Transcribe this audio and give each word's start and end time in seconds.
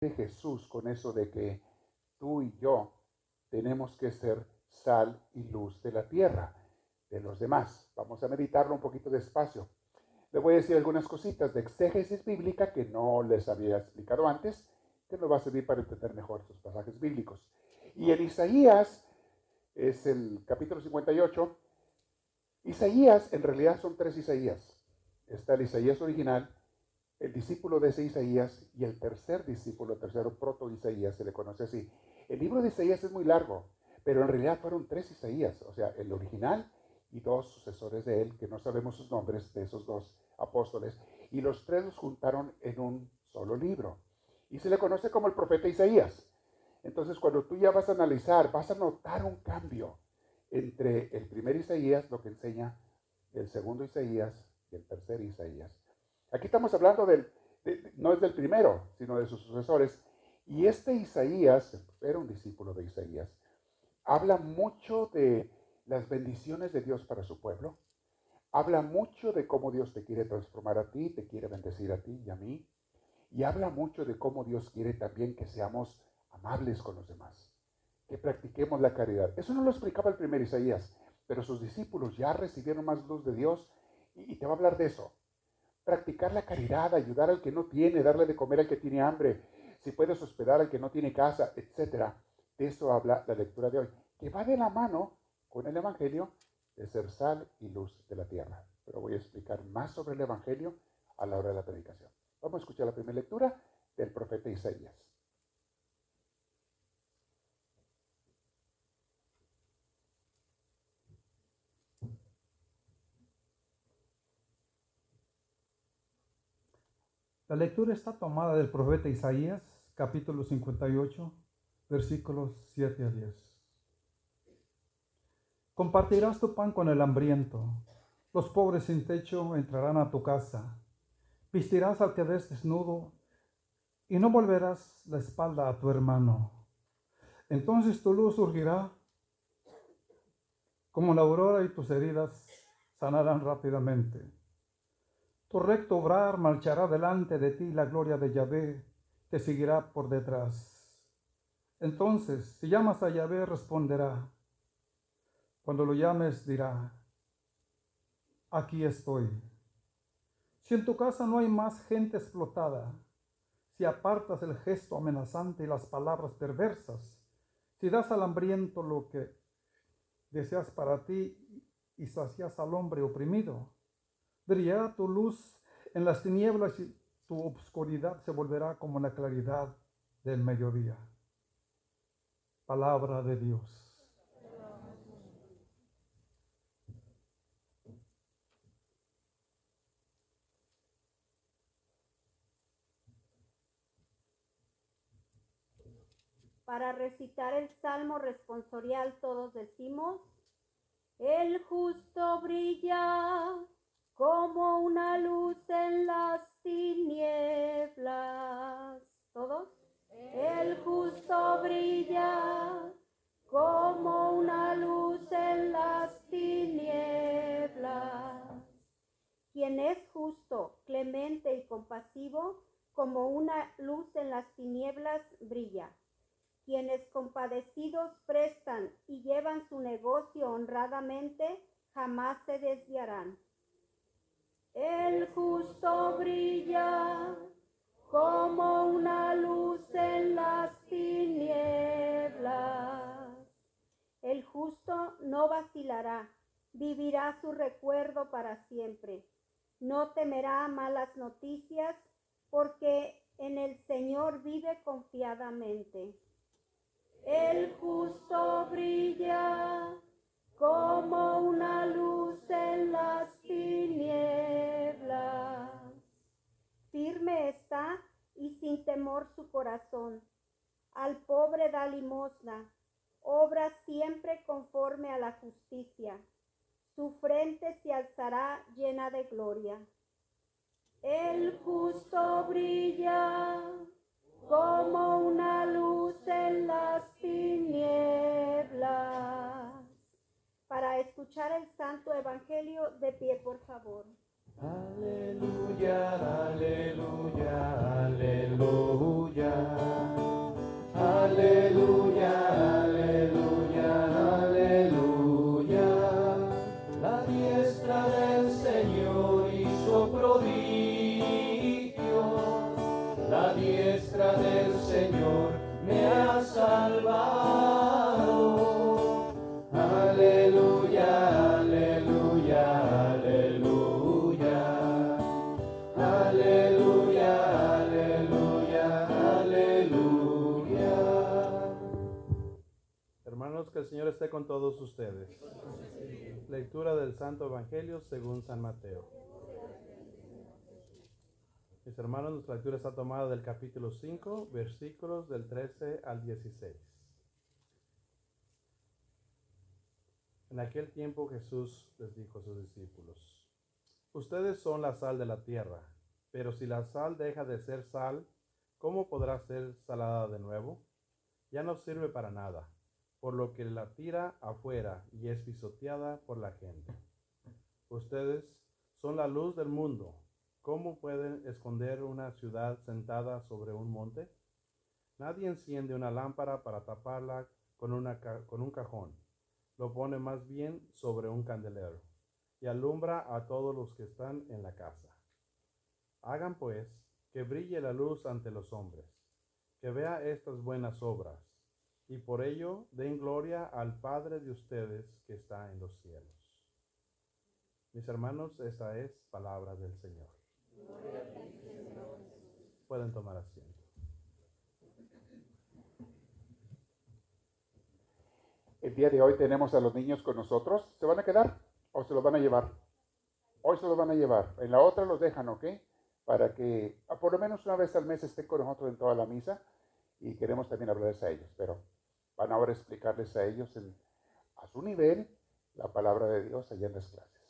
de 0.00 0.10
Jesús 0.12 0.66
con 0.66 0.88
eso 0.88 1.12
de 1.12 1.28
que 1.28 1.60
tú 2.18 2.40
y 2.40 2.56
yo 2.56 2.90
tenemos 3.50 3.98
que 3.98 4.10
ser 4.10 4.46
sal 4.66 5.22
y 5.34 5.44
luz 5.44 5.82
de 5.82 5.92
la 5.92 6.08
tierra, 6.08 6.56
de 7.10 7.20
los 7.20 7.38
demás. 7.38 7.86
Vamos 7.94 8.22
a 8.22 8.28
meditarlo 8.28 8.74
un 8.74 8.80
poquito 8.80 9.10
despacio. 9.10 9.68
Le 10.32 10.38
voy 10.38 10.54
a 10.54 10.56
decir 10.56 10.74
algunas 10.74 11.06
cositas 11.06 11.52
de 11.52 11.60
exégesis 11.60 12.24
bíblica 12.24 12.72
que 12.72 12.86
no 12.86 13.22
les 13.22 13.46
había 13.50 13.76
explicado 13.76 14.26
antes, 14.26 14.66
que 15.06 15.18
nos 15.18 15.30
va 15.30 15.36
a 15.36 15.40
servir 15.40 15.66
para 15.66 15.82
entender 15.82 16.14
mejor 16.14 16.40
estos 16.40 16.56
pasajes 16.60 16.98
bíblicos. 16.98 17.44
Y 17.94 18.10
en 18.10 18.22
Isaías, 18.22 19.04
es 19.74 20.06
el 20.06 20.42
capítulo 20.46 20.80
58, 20.80 21.58
Isaías, 22.64 23.30
en 23.34 23.42
realidad 23.42 23.78
son 23.78 23.98
tres 23.98 24.16
Isaías. 24.16 24.82
Está 25.26 25.54
el 25.54 25.62
Isaías 25.62 26.00
original, 26.00 26.48
el 27.20 27.34
discípulo 27.34 27.80
de 27.80 27.90
ese 27.90 28.02
Isaías 28.02 28.64
y 28.74 28.84
el 28.84 28.98
tercer 28.98 29.44
discípulo, 29.44 29.94
el 29.94 30.00
tercero 30.00 30.34
proto 30.38 30.70
Isaías, 30.70 31.14
se 31.16 31.24
le 31.24 31.34
conoce 31.34 31.64
así. 31.64 31.88
El 32.28 32.38
libro 32.38 32.62
de 32.62 32.68
Isaías 32.68 33.04
es 33.04 33.12
muy 33.12 33.24
largo, 33.24 33.66
pero 34.02 34.22
en 34.22 34.28
realidad 34.28 34.58
fueron 34.58 34.88
tres 34.88 35.10
Isaías, 35.10 35.60
o 35.62 35.72
sea, 35.74 35.88
el 35.98 36.10
original 36.12 36.72
y 37.12 37.20
dos 37.20 37.50
sucesores 37.50 38.06
de 38.06 38.22
él, 38.22 38.36
que 38.38 38.48
no 38.48 38.58
sabemos 38.58 38.96
sus 38.96 39.10
nombres 39.10 39.52
de 39.52 39.62
esos 39.62 39.84
dos 39.84 40.16
apóstoles, 40.38 40.98
y 41.30 41.42
los 41.42 41.66
tres 41.66 41.84
los 41.84 41.96
juntaron 41.98 42.54
en 42.62 42.80
un 42.80 43.10
solo 43.32 43.54
libro. 43.54 43.98
Y 44.48 44.58
se 44.58 44.70
le 44.70 44.78
conoce 44.78 45.10
como 45.10 45.28
el 45.28 45.34
profeta 45.34 45.68
Isaías. 45.68 46.26
Entonces, 46.82 47.18
cuando 47.18 47.44
tú 47.44 47.58
ya 47.58 47.70
vas 47.70 47.88
a 47.90 47.92
analizar, 47.92 48.50
vas 48.50 48.70
a 48.70 48.74
notar 48.74 49.24
un 49.24 49.36
cambio 49.36 49.98
entre 50.50 51.14
el 51.14 51.28
primer 51.28 51.56
Isaías, 51.56 52.10
lo 52.10 52.22
que 52.22 52.28
enseña 52.28 52.80
el 53.34 53.48
segundo 53.48 53.84
Isaías 53.84 54.32
y 54.70 54.76
el 54.76 54.86
tercer 54.86 55.20
Isaías. 55.20 55.79
Aquí 56.30 56.46
estamos 56.46 56.72
hablando 56.74 57.06
del, 57.06 57.30
no 57.96 58.12
es 58.12 58.20
del 58.20 58.34
primero, 58.34 58.88
sino 58.98 59.18
de 59.18 59.26
sus 59.26 59.40
sucesores, 59.40 60.00
y 60.46 60.66
este 60.66 60.94
Isaías, 60.94 61.76
era 62.00 62.18
un 62.18 62.26
discípulo 62.26 62.74
de 62.74 62.84
Isaías, 62.84 63.28
habla 64.04 64.36
mucho 64.36 65.10
de 65.12 65.50
las 65.86 66.08
bendiciones 66.08 66.72
de 66.72 66.80
Dios 66.80 67.04
para 67.04 67.24
su 67.24 67.40
pueblo. 67.40 67.76
Habla 68.52 68.82
mucho 68.82 69.32
de 69.32 69.46
cómo 69.46 69.70
Dios 69.70 69.92
te 69.92 70.04
quiere 70.04 70.24
transformar 70.24 70.78
a 70.78 70.90
ti, 70.90 71.10
te 71.10 71.26
quiere 71.26 71.48
bendecir 71.48 71.92
a 71.92 72.02
ti 72.02 72.20
y 72.24 72.30
a 72.30 72.36
mí. 72.36 72.66
Y 73.30 73.44
habla 73.44 73.70
mucho 73.70 74.04
de 74.04 74.18
cómo 74.18 74.44
Dios 74.44 74.70
quiere 74.70 74.94
también 74.94 75.34
que 75.36 75.46
seamos 75.46 76.00
amables 76.30 76.82
con 76.82 76.96
los 76.96 77.06
demás, 77.06 77.52
que 78.08 78.18
practiquemos 78.18 78.80
la 78.80 78.94
caridad. 78.94 79.36
Eso 79.36 79.54
no 79.54 79.62
lo 79.62 79.70
explicaba 79.70 80.10
el 80.10 80.16
primer 80.16 80.40
Isaías, 80.42 80.96
pero 81.26 81.42
sus 81.42 81.60
discípulos 81.60 82.16
ya 82.16 82.32
recibieron 82.32 82.84
más 82.84 83.04
luz 83.06 83.24
de 83.24 83.34
Dios 83.34 83.68
y, 84.14 84.34
te 84.36 84.46
va 84.46 84.52
a 84.52 84.56
hablar 84.56 84.76
de 84.76 84.86
eso. 84.86 85.12
Practicar 85.90 86.32
la 86.32 86.46
caridad, 86.46 86.94
ayudar 86.94 87.30
al 87.30 87.40
que 87.40 87.50
no 87.50 87.64
tiene, 87.64 88.04
darle 88.04 88.24
de 88.24 88.36
comer 88.36 88.60
al 88.60 88.68
que 88.68 88.76
tiene 88.76 89.02
hambre, 89.02 89.42
si 89.80 89.90
puedes 89.90 90.22
hospedar 90.22 90.60
al 90.60 90.70
que 90.70 90.78
no 90.78 90.88
tiene 90.88 91.12
casa, 91.12 91.52
etc. 91.56 92.12
De 92.56 92.66
eso 92.68 92.92
habla 92.92 93.24
la 93.26 93.34
lectura 93.34 93.70
de 93.70 93.80
hoy, 93.80 93.88
que 94.16 94.30
va 94.30 94.44
de 94.44 94.56
la 94.56 94.68
mano 94.68 95.18
con 95.48 95.66
el 95.66 95.76
Evangelio 95.76 96.30
de 96.76 96.86
ser 96.86 97.10
sal 97.10 97.50
y 97.58 97.70
luz 97.70 97.92
de 98.08 98.14
la 98.14 98.24
tierra. 98.28 98.64
Pero 98.84 99.00
voy 99.00 99.14
a 99.14 99.16
explicar 99.16 99.64
más 99.64 99.90
sobre 99.90 100.14
el 100.14 100.20
Evangelio 100.20 100.76
a 101.18 101.26
la 101.26 101.36
hora 101.36 101.48
de 101.48 101.56
la 101.56 101.64
predicación. 101.64 102.12
Vamos 102.40 102.60
a 102.60 102.62
escuchar 102.62 102.86
la 102.86 102.94
primera 102.94 103.16
lectura 103.16 103.60
del 103.96 104.12
profeta 104.12 104.48
Isaías. 104.48 105.09
La 117.50 117.56
lectura 117.56 117.92
está 117.92 118.12
tomada 118.12 118.54
del 118.54 118.70
profeta 118.70 119.08
Isaías, 119.08 119.60
capítulo 119.96 120.44
58, 120.44 121.32
versículos 121.88 122.52
7 122.74 123.02
a 123.04 123.10
10. 123.10 123.56
Compartirás 125.74 126.38
tu 126.38 126.54
pan 126.54 126.70
con 126.70 126.88
el 126.88 127.00
hambriento. 127.00 127.74
Los 128.32 128.48
pobres 128.50 128.84
sin 128.84 129.04
techo 129.04 129.56
entrarán 129.56 129.96
a 129.96 130.12
tu 130.12 130.22
casa. 130.22 130.80
Vestirás 131.52 132.00
al 132.00 132.14
que 132.14 132.22
ves 132.22 132.48
desnudo 132.50 133.14
y 134.08 134.20
no 134.20 134.30
volverás 134.30 135.04
la 135.06 135.18
espalda 135.18 135.68
a 135.68 135.76
tu 135.80 135.90
hermano. 135.90 136.52
Entonces 137.48 138.00
tu 138.00 138.14
luz 138.14 138.36
surgirá 138.36 138.92
como 140.92 141.14
la 141.14 141.22
aurora 141.22 141.64
y 141.64 141.68
tus 141.70 141.90
heridas 141.90 142.48
sanarán 143.00 143.40
rápidamente. 143.40 144.39
Tu 145.50 145.58
recto 145.58 145.96
obrar 145.96 146.38
marchará 146.38 146.86
delante 146.86 147.36
de 147.36 147.50
ti, 147.50 147.72
la 147.72 147.84
gloria 147.84 148.16
de 148.16 148.32
Yahvé 148.32 148.84
te 149.30 149.40
seguirá 149.40 149.92
por 149.92 150.08
detrás. 150.08 150.96
Entonces, 151.80 152.46
si 152.60 152.68
llamas 152.68 153.02
a 153.02 153.10
Yahvé, 153.10 153.44
responderá. 153.46 154.30
Cuando 155.62 155.84
lo 155.84 155.92
llames, 155.92 156.46
dirá, 156.46 156.94
aquí 158.50 158.84
estoy. 158.84 159.28
Si 160.60 160.74
en 160.74 160.84
tu 160.84 160.96
casa 160.96 161.26
no 161.26 161.38
hay 161.38 161.48
más 161.48 161.82
gente 161.86 162.16
explotada, 162.16 162.92
si 163.76 163.84
apartas 163.84 164.44
el 164.44 164.56
gesto 164.58 164.96
amenazante 164.96 165.64
y 165.64 165.66
las 165.66 165.84
palabras 165.84 166.32
perversas, 166.34 167.18
si 167.80 167.90
das 167.90 168.12
al 168.12 168.22
hambriento 168.22 168.84
lo 168.84 169.08
que 169.08 169.34
deseas 170.30 170.70
para 170.70 171.04
ti 171.04 171.36
y 171.96 172.06
sacias 172.06 172.56
al 172.60 172.72
hombre 172.72 173.02
oprimido, 173.02 173.68
Brillará 174.50 174.92
tu 174.96 175.06
luz 175.06 175.62
en 175.94 176.04
las 176.04 176.24
tinieblas 176.24 176.76
y 176.80 176.92
tu 177.28 177.40
obscuridad 177.40 178.20
se 178.24 178.32
volverá 178.32 178.74
como 178.74 178.98
la 178.98 179.14
claridad 179.14 179.76
del 180.24 180.42
mediodía. 180.42 180.98
Palabra 182.66 183.22
de 183.22 183.36
Dios. 183.36 183.96
Para 196.64 196.90
recitar 196.90 197.54
el 197.54 197.68
salmo 197.80 198.18
responsorial 198.18 199.16
todos 199.20 199.54
decimos, 199.54 200.20
el 201.20 201.62
justo 201.62 202.40
brilla 202.40 203.69
como 204.20 204.80
una 204.80 205.16
luz 205.16 205.56
en 205.70 206.04
las 206.04 206.46
tinieblas. 206.62 207.90
¿Todos? 209.32 209.70
El 210.34 210.76
justo 210.84 211.62
brilla 211.62 212.92
como 213.46 214.32
una 214.32 214.74
luz 214.74 215.22
en 215.32 215.72
las 215.72 216.22
tinieblas. 216.28 217.72
Quien 219.54 219.80
es 219.80 220.06
justo, 220.12 220.76
clemente 220.84 221.54
y 221.54 221.64
compasivo, 221.64 222.62
como 222.92 223.30
una 223.30 223.72
luz 223.78 224.14
en 224.16 224.28
las 224.28 224.54
tinieblas 224.54 225.22
brilla. 225.40 225.90
Quienes 226.66 227.08
compadecidos 227.08 228.12
prestan 228.26 228.92
y 229.06 229.22
llevan 229.22 229.66
su 229.70 229.80
negocio 229.80 230.50
honradamente, 230.50 231.64
jamás 231.94 232.36
se 232.44 232.58
desviarán. 232.58 233.38
El 234.74 235.26
justo 235.34 236.16
brilla 236.18 237.36
como 238.10 238.86
una 238.86 239.34
luz 239.34 239.80
en 239.94 240.36
las 240.36 240.78
tinieblas. 240.86 241.50
El 244.22 244.44
justo 244.44 245.14
no 245.20 245.48
vacilará, 245.48 246.30
vivirá 246.72 247.40
su 247.40 247.52
recuerdo 247.52 248.30
para 248.30 248.64
siempre. 248.68 249.24
No 249.80 250.10
temerá 250.12 250.68
malas 250.68 251.16
noticias, 251.16 251.96
porque 252.50 253.20
en 253.38 253.58
el 253.58 253.76
Señor 253.86 254.42
vive 254.42 254.80
confiadamente. 254.84 256.14
El 257.24 257.72
justo 257.74 258.66
brilla 258.70 259.94
como 260.60 261.38
una 261.38 261.86
luz 261.86 262.38
en 262.50 262.92
las 262.92 263.32
tinieblas. 263.40 264.12
Firme 266.92 267.48
está 267.48 267.96
y 268.34 268.50
sin 268.60 268.84
temor 268.84 269.26
su 269.34 269.50
corazón. 269.50 270.20
Al 270.92 271.16
pobre 271.16 271.70
da 271.70 271.86
limosna, 271.86 272.70
obra 273.22 273.72
siempre 273.86 274.44
conforme 274.44 275.10
a 275.10 275.16
la 275.16 275.32
justicia. 275.40 276.20
Su 276.94 277.12
frente 277.22 277.80
se 277.82 277.94
alzará 277.94 278.62
llena 278.76 279.08
de 279.08 279.24
gloria. 279.24 279.80
El 281.00 281.58
justo 281.64 282.44
brilla 282.48 283.62
como 284.46 285.20
una 285.20 285.64
luz 285.64 286.16
en 286.26 286.66
las 286.66 287.16
tinieblas 287.16 288.30
para 290.70 291.00
escuchar 291.00 291.50
el 291.50 291.66
santo 291.76 292.14
evangelio 292.14 292.92
de 293.00 293.10
pie, 293.14 293.40
por 293.42 293.58
favor. 293.66 294.04
Aleluya, 294.62 296.12
aleluya, 296.46 298.04
aleluya. 298.04 299.52
Aleluya. 300.94 302.09
El 333.80 333.88
Señor 333.88 334.08
esté 334.08 334.28
con 334.28 334.46
todos 334.46 334.78
ustedes. 334.80 335.28
Lectura 336.48 336.94
del 336.94 337.14
Santo 337.14 337.46
Evangelio 337.46 338.02
según 338.10 338.42
San 338.42 338.60
Mateo. 338.60 339.08
Mis 341.86 341.98
hermanos, 341.98 342.32
nuestra 342.32 342.56
lectura 342.56 342.76
está 342.76 342.94
tomada 342.94 343.28
del 343.30 343.42
capítulo 343.42 343.90
5, 343.90 344.50
versículos 344.52 345.30
del 345.30 345.48
13 345.48 346.02
al 346.04 346.22
16. 346.22 346.76
En 350.50 350.60
aquel 350.60 350.90
tiempo 350.90 351.28
Jesús 351.28 351.90
les 351.98 352.14
dijo 352.14 352.38
a 352.38 352.42
sus 352.42 352.56
discípulos, 352.58 353.46
Ustedes 354.12 354.60
son 354.60 354.82
la 354.82 354.92
sal 354.92 355.18
de 355.18 355.24
la 355.24 355.42
tierra, 355.42 355.80
pero 356.30 356.52
si 356.52 356.66
la 356.66 356.84
sal 356.84 357.16
deja 357.16 357.46
de 357.46 357.58
ser 357.58 357.84
sal, 357.84 358.26
¿cómo 358.76 359.08
podrá 359.08 359.38
ser 359.38 359.74
salada 359.86 360.28
de 360.28 360.38
nuevo? 360.38 360.82
Ya 361.50 361.62
no 361.62 361.76
sirve 361.76 362.08
para 362.08 362.30
nada, 362.30 362.68
por 363.20 363.34
lo 363.34 363.52
que 363.52 363.64
la 363.66 363.94
tira 363.94 364.36
afuera 364.40 365.04
y 365.12 365.28
es 365.28 365.38
pisoteada 365.40 366.20
por 366.22 366.38
la 366.38 366.52
gente. 366.52 366.92
Ustedes 367.88 368.44
son 369.00 369.16
la 369.16 369.28
luz 369.28 369.54
del 369.56 369.68
mundo. 369.68 370.14
¿Cómo 370.62 370.98
pueden 370.98 371.46
esconder 371.46 372.02
una 372.02 372.32
ciudad 372.32 372.78
sentada 372.80 373.40
sobre 373.42 373.72
un 373.72 373.90
monte? 373.90 374.30
Nadie 375.18 375.48
enciende 375.48 375.94
una 375.94 376.10
lámpara 376.10 376.62
para 376.62 376.84
taparla 376.84 377.46
con, 377.76 377.90
con 378.46 378.60
un 378.62 378.70
cajón. 378.70 379.14
Lo 379.76 379.92
pone 379.92 380.18
más 380.18 380.46
bien 380.46 380.86
sobre 380.92 381.28
un 381.28 381.42
candelero 381.42 382.00
y 382.60 382.66
alumbra 382.66 383.34
a 383.34 383.46
todos 383.46 383.74
los 383.74 383.94
que 383.94 384.04
están 384.04 384.44
en 384.50 384.62
la 384.62 384.74
casa. 384.74 385.08
Hagan 386.22 386.56
pues 386.56 386.86
que 387.32 387.42
brille 387.42 387.80
la 387.80 387.92
luz 387.92 388.26
ante 388.26 388.50
los 388.50 388.72
hombres, 388.72 389.06
que 389.80 389.90
vea 389.90 390.22
estas 390.22 390.60
buenas 390.62 391.02
obras, 391.02 391.38
y 392.10 392.18
por 392.18 392.42
ello 392.42 392.86
den 392.90 393.18
gloria 393.18 393.66
al 393.66 393.94
Padre 394.00 394.40
de 394.40 394.50
ustedes 394.50 395.06
que 395.28 395.34
está 395.34 395.70
en 395.70 395.78
los 395.78 395.92
cielos. 396.02 396.28
Mis 397.92 398.06
hermanos, 398.08 398.58
esta 398.58 398.98
es 398.98 399.12
palabra 399.30 399.76
del 399.76 399.96
Señor. 400.00 400.26
Pueden 402.88 403.12
tomar 403.12 403.36
asiento. 403.36 403.80
El 408.80 408.94
día 408.96 409.08
de 409.08 409.22
hoy 409.22 409.36
tenemos 409.36 409.72
a 409.74 409.80
los 409.80 409.94
niños 409.94 410.20
con 410.22 410.34
nosotros. 410.34 410.82
¿Se 410.98 411.06
van 411.06 411.20
a 411.20 411.24
quedar 411.24 411.60
o 411.92 412.02
se 412.02 412.12
los 412.12 412.24
van 412.24 412.34
a 412.34 412.38
llevar? 412.38 412.72
Hoy 413.62 413.76
se 413.76 413.86
los 413.86 413.96
van 413.96 414.10
a 414.10 414.14
llevar. 414.14 414.52
En 414.58 414.72
la 414.72 414.80
otra 414.80 415.04
los 415.04 415.20
dejan, 415.20 415.48
¿ok? 415.48 415.64
Para 416.24 416.54
que 416.54 416.98
por 417.20 417.32
lo 417.32 417.38
menos 417.38 417.64
una 417.66 417.76
vez 417.76 417.94
al 417.94 418.04
mes 418.04 418.24
estén 418.24 418.48
con 418.48 418.62
nosotros 418.62 418.90
en 418.90 418.96
toda 418.96 419.14
la 419.14 419.26
misa 419.26 419.62
y 420.18 420.34
queremos 420.34 420.68
también 420.68 420.90
hablarles 420.90 421.22
a 421.22 421.30
ellos. 421.30 421.48
Pero 421.56 421.78
van 422.40 422.52
ahora 422.52 422.72
a 422.72 422.74
explicarles 422.74 423.36
a 423.36 423.44
ellos 423.44 423.70
a 424.56 424.66
su 424.68 424.80
nivel 424.80 425.28
la 425.74 425.88
palabra 425.88 426.26
de 426.26 426.42
Dios 426.44 426.72
allá 426.72 426.86
en 426.86 426.94
las 426.94 427.06
clases. 427.10 427.42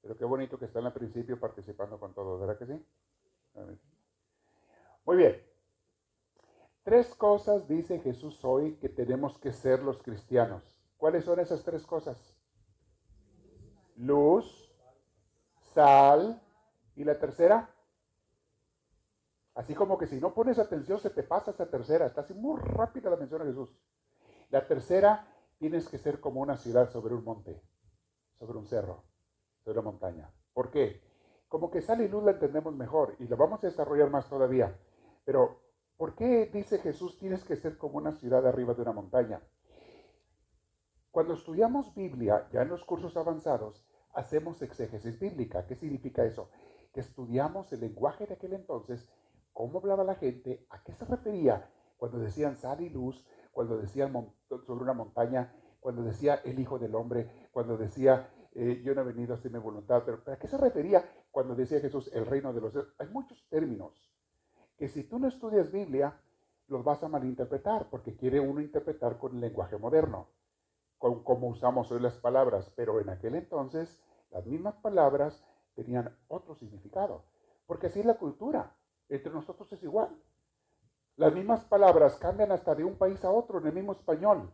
Pero 0.00 0.16
qué 0.16 0.24
bonito 0.24 0.58
que 0.58 0.64
están 0.64 0.86
al 0.86 0.94
principio 0.94 1.38
participando 1.38 2.00
con 2.00 2.14
todos, 2.14 2.40
¿verdad 2.40 2.56
que 2.58 2.64
sí? 2.64 2.86
Muy 5.04 5.16
bien. 5.18 5.42
Tres 6.82 7.14
cosas 7.14 7.68
dice 7.68 8.00
Jesús 8.00 8.42
hoy 8.46 8.76
que 8.76 8.88
tenemos 8.88 9.36
que 9.38 9.52
ser 9.52 9.82
los 9.82 10.02
cristianos. 10.02 10.80
¿Cuáles 10.96 11.26
son 11.26 11.38
esas 11.38 11.62
tres 11.62 11.84
cosas? 11.84 12.34
Luz, 13.96 14.74
sal 15.74 16.40
y 16.96 17.04
la 17.04 17.18
tercera. 17.18 17.74
Así 19.54 19.74
como 19.74 19.98
que 19.98 20.06
si 20.06 20.20
no 20.20 20.32
pones 20.32 20.58
atención 20.58 21.00
se 21.00 21.10
te 21.10 21.22
pasa 21.22 21.50
esa 21.50 21.68
tercera. 21.68 22.06
Está 22.06 22.22
así 22.22 22.34
muy 22.34 22.58
rápida 22.60 23.10
la 23.10 23.16
mención 23.16 23.42
a 23.42 23.46
Jesús. 23.46 23.70
La 24.50 24.66
tercera, 24.66 25.26
tienes 25.58 25.88
que 25.88 25.98
ser 25.98 26.20
como 26.20 26.40
una 26.40 26.56
ciudad 26.56 26.90
sobre 26.90 27.14
un 27.14 27.24
monte, 27.24 27.62
sobre 28.38 28.58
un 28.58 28.66
cerro, 28.66 29.04
sobre 29.64 29.78
una 29.78 29.90
montaña. 29.90 30.32
¿Por 30.52 30.70
qué? 30.70 31.02
Como 31.48 31.70
que 31.70 31.82
sal 31.82 32.00
y 32.00 32.08
luz 32.08 32.24
la 32.24 32.32
entendemos 32.32 32.74
mejor 32.74 33.16
y 33.18 33.28
la 33.28 33.36
vamos 33.36 33.62
a 33.62 33.66
desarrollar 33.66 34.10
más 34.10 34.28
todavía. 34.28 34.76
Pero 35.24 35.60
¿Por 36.00 36.14
qué 36.14 36.46
dice 36.46 36.78
Jesús 36.78 37.18
tienes 37.18 37.44
que 37.44 37.56
ser 37.56 37.76
como 37.76 37.98
una 37.98 38.12
ciudad 38.12 38.46
arriba 38.46 38.72
de 38.72 38.80
una 38.80 38.94
montaña? 38.94 39.42
Cuando 41.10 41.34
estudiamos 41.34 41.94
Biblia, 41.94 42.48
ya 42.50 42.62
en 42.62 42.70
los 42.70 42.86
cursos 42.86 43.18
avanzados, 43.18 43.84
hacemos 44.14 44.62
exégesis 44.62 45.20
bíblica. 45.20 45.66
¿Qué 45.66 45.74
significa 45.74 46.24
eso? 46.24 46.48
Que 46.94 47.00
estudiamos 47.00 47.70
el 47.74 47.80
lenguaje 47.80 48.24
de 48.24 48.32
aquel 48.32 48.54
entonces, 48.54 49.06
cómo 49.60 49.78
hablaba 49.78 50.04
la 50.04 50.14
gente, 50.14 50.66
a 50.70 50.82
qué 50.82 50.94
se 50.94 51.04
refería 51.04 51.70
cuando 51.98 52.18
decían 52.18 52.56
sal 52.56 52.80
y 52.80 52.88
luz, 52.88 53.26
cuando 53.52 53.76
decían 53.76 54.12
sobre 54.48 54.82
una 54.82 54.94
montaña, 54.94 55.52
cuando 55.80 56.02
decía 56.02 56.36
el 56.44 56.58
Hijo 56.58 56.78
del 56.78 56.94
Hombre, 56.94 57.48
cuando 57.52 57.76
decía 57.76 58.30
eh, 58.54 58.80
yo 58.82 58.94
no 58.94 59.02
he 59.02 59.04
venido 59.04 59.34
a 59.34 59.36
hacer 59.36 59.52
mi 59.52 59.58
voluntad, 59.58 60.02
pero 60.06 60.22
¿a 60.32 60.38
qué 60.38 60.48
se 60.48 60.56
refería 60.56 61.04
cuando 61.30 61.54
decía 61.54 61.78
Jesús 61.78 62.10
el 62.14 62.24
reino 62.24 62.54
de 62.54 62.60
los 62.62 62.72
cielos? 62.72 62.94
Hay 62.98 63.08
muchos 63.08 63.46
términos 63.50 64.10
que 64.78 64.88
si 64.88 65.04
tú 65.04 65.18
no 65.18 65.28
estudias 65.28 65.70
Biblia, 65.70 66.18
los 66.68 66.82
vas 66.82 67.02
a 67.02 67.08
malinterpretar, 67.08 67.90
porque 67.90 68.16
quiere 68.16 68.40
uno 68.40 68.62
interpretar 68.62 69.18
con 69.18 69.34
el 69.34 69.40
lenguaje 69.42 69.76
moderno, 69.76 70.30
con 70.96 71.22
cómo 71.22 71.48
usamos 71.48 71.92
hoy 71.92 72.00
las 72.00 72.14
palabras, 72.14 72.72
pero 72.74 72.98
en 72.98 73.10
aquel 73.10 73.34
entonces 73.34 74.02
las 74.30 74.46
mismas 74.46 74.76
palabras 74.76 75.44
tenían 75.74 76.16
otro 76.28 76.54
significado, 76.54 77.24
porque 77.66 77.88
así 77.88 78.00
es 78.00 78.06
la 78.06 78.16
cultura, 78.16 78.74
entre 79.10 79.32
nosotros 79.32 79.70
es 79.72 79.82
igual. 79.82 80.08
Las 81.16 81.34
mismas 81.34 81.64
palabras 81.64 82.16
cambian 82.16 82.52
hasta 82.52 82.74
de 82.74 82.84
un 82.84 82.96
país 82.96 83.22
a 83.24 83.30
otro 83.30 83.58
en 83.58 83.66
el 83.66 83.74
mismo 83.74 83.92
español. 83.92 84.50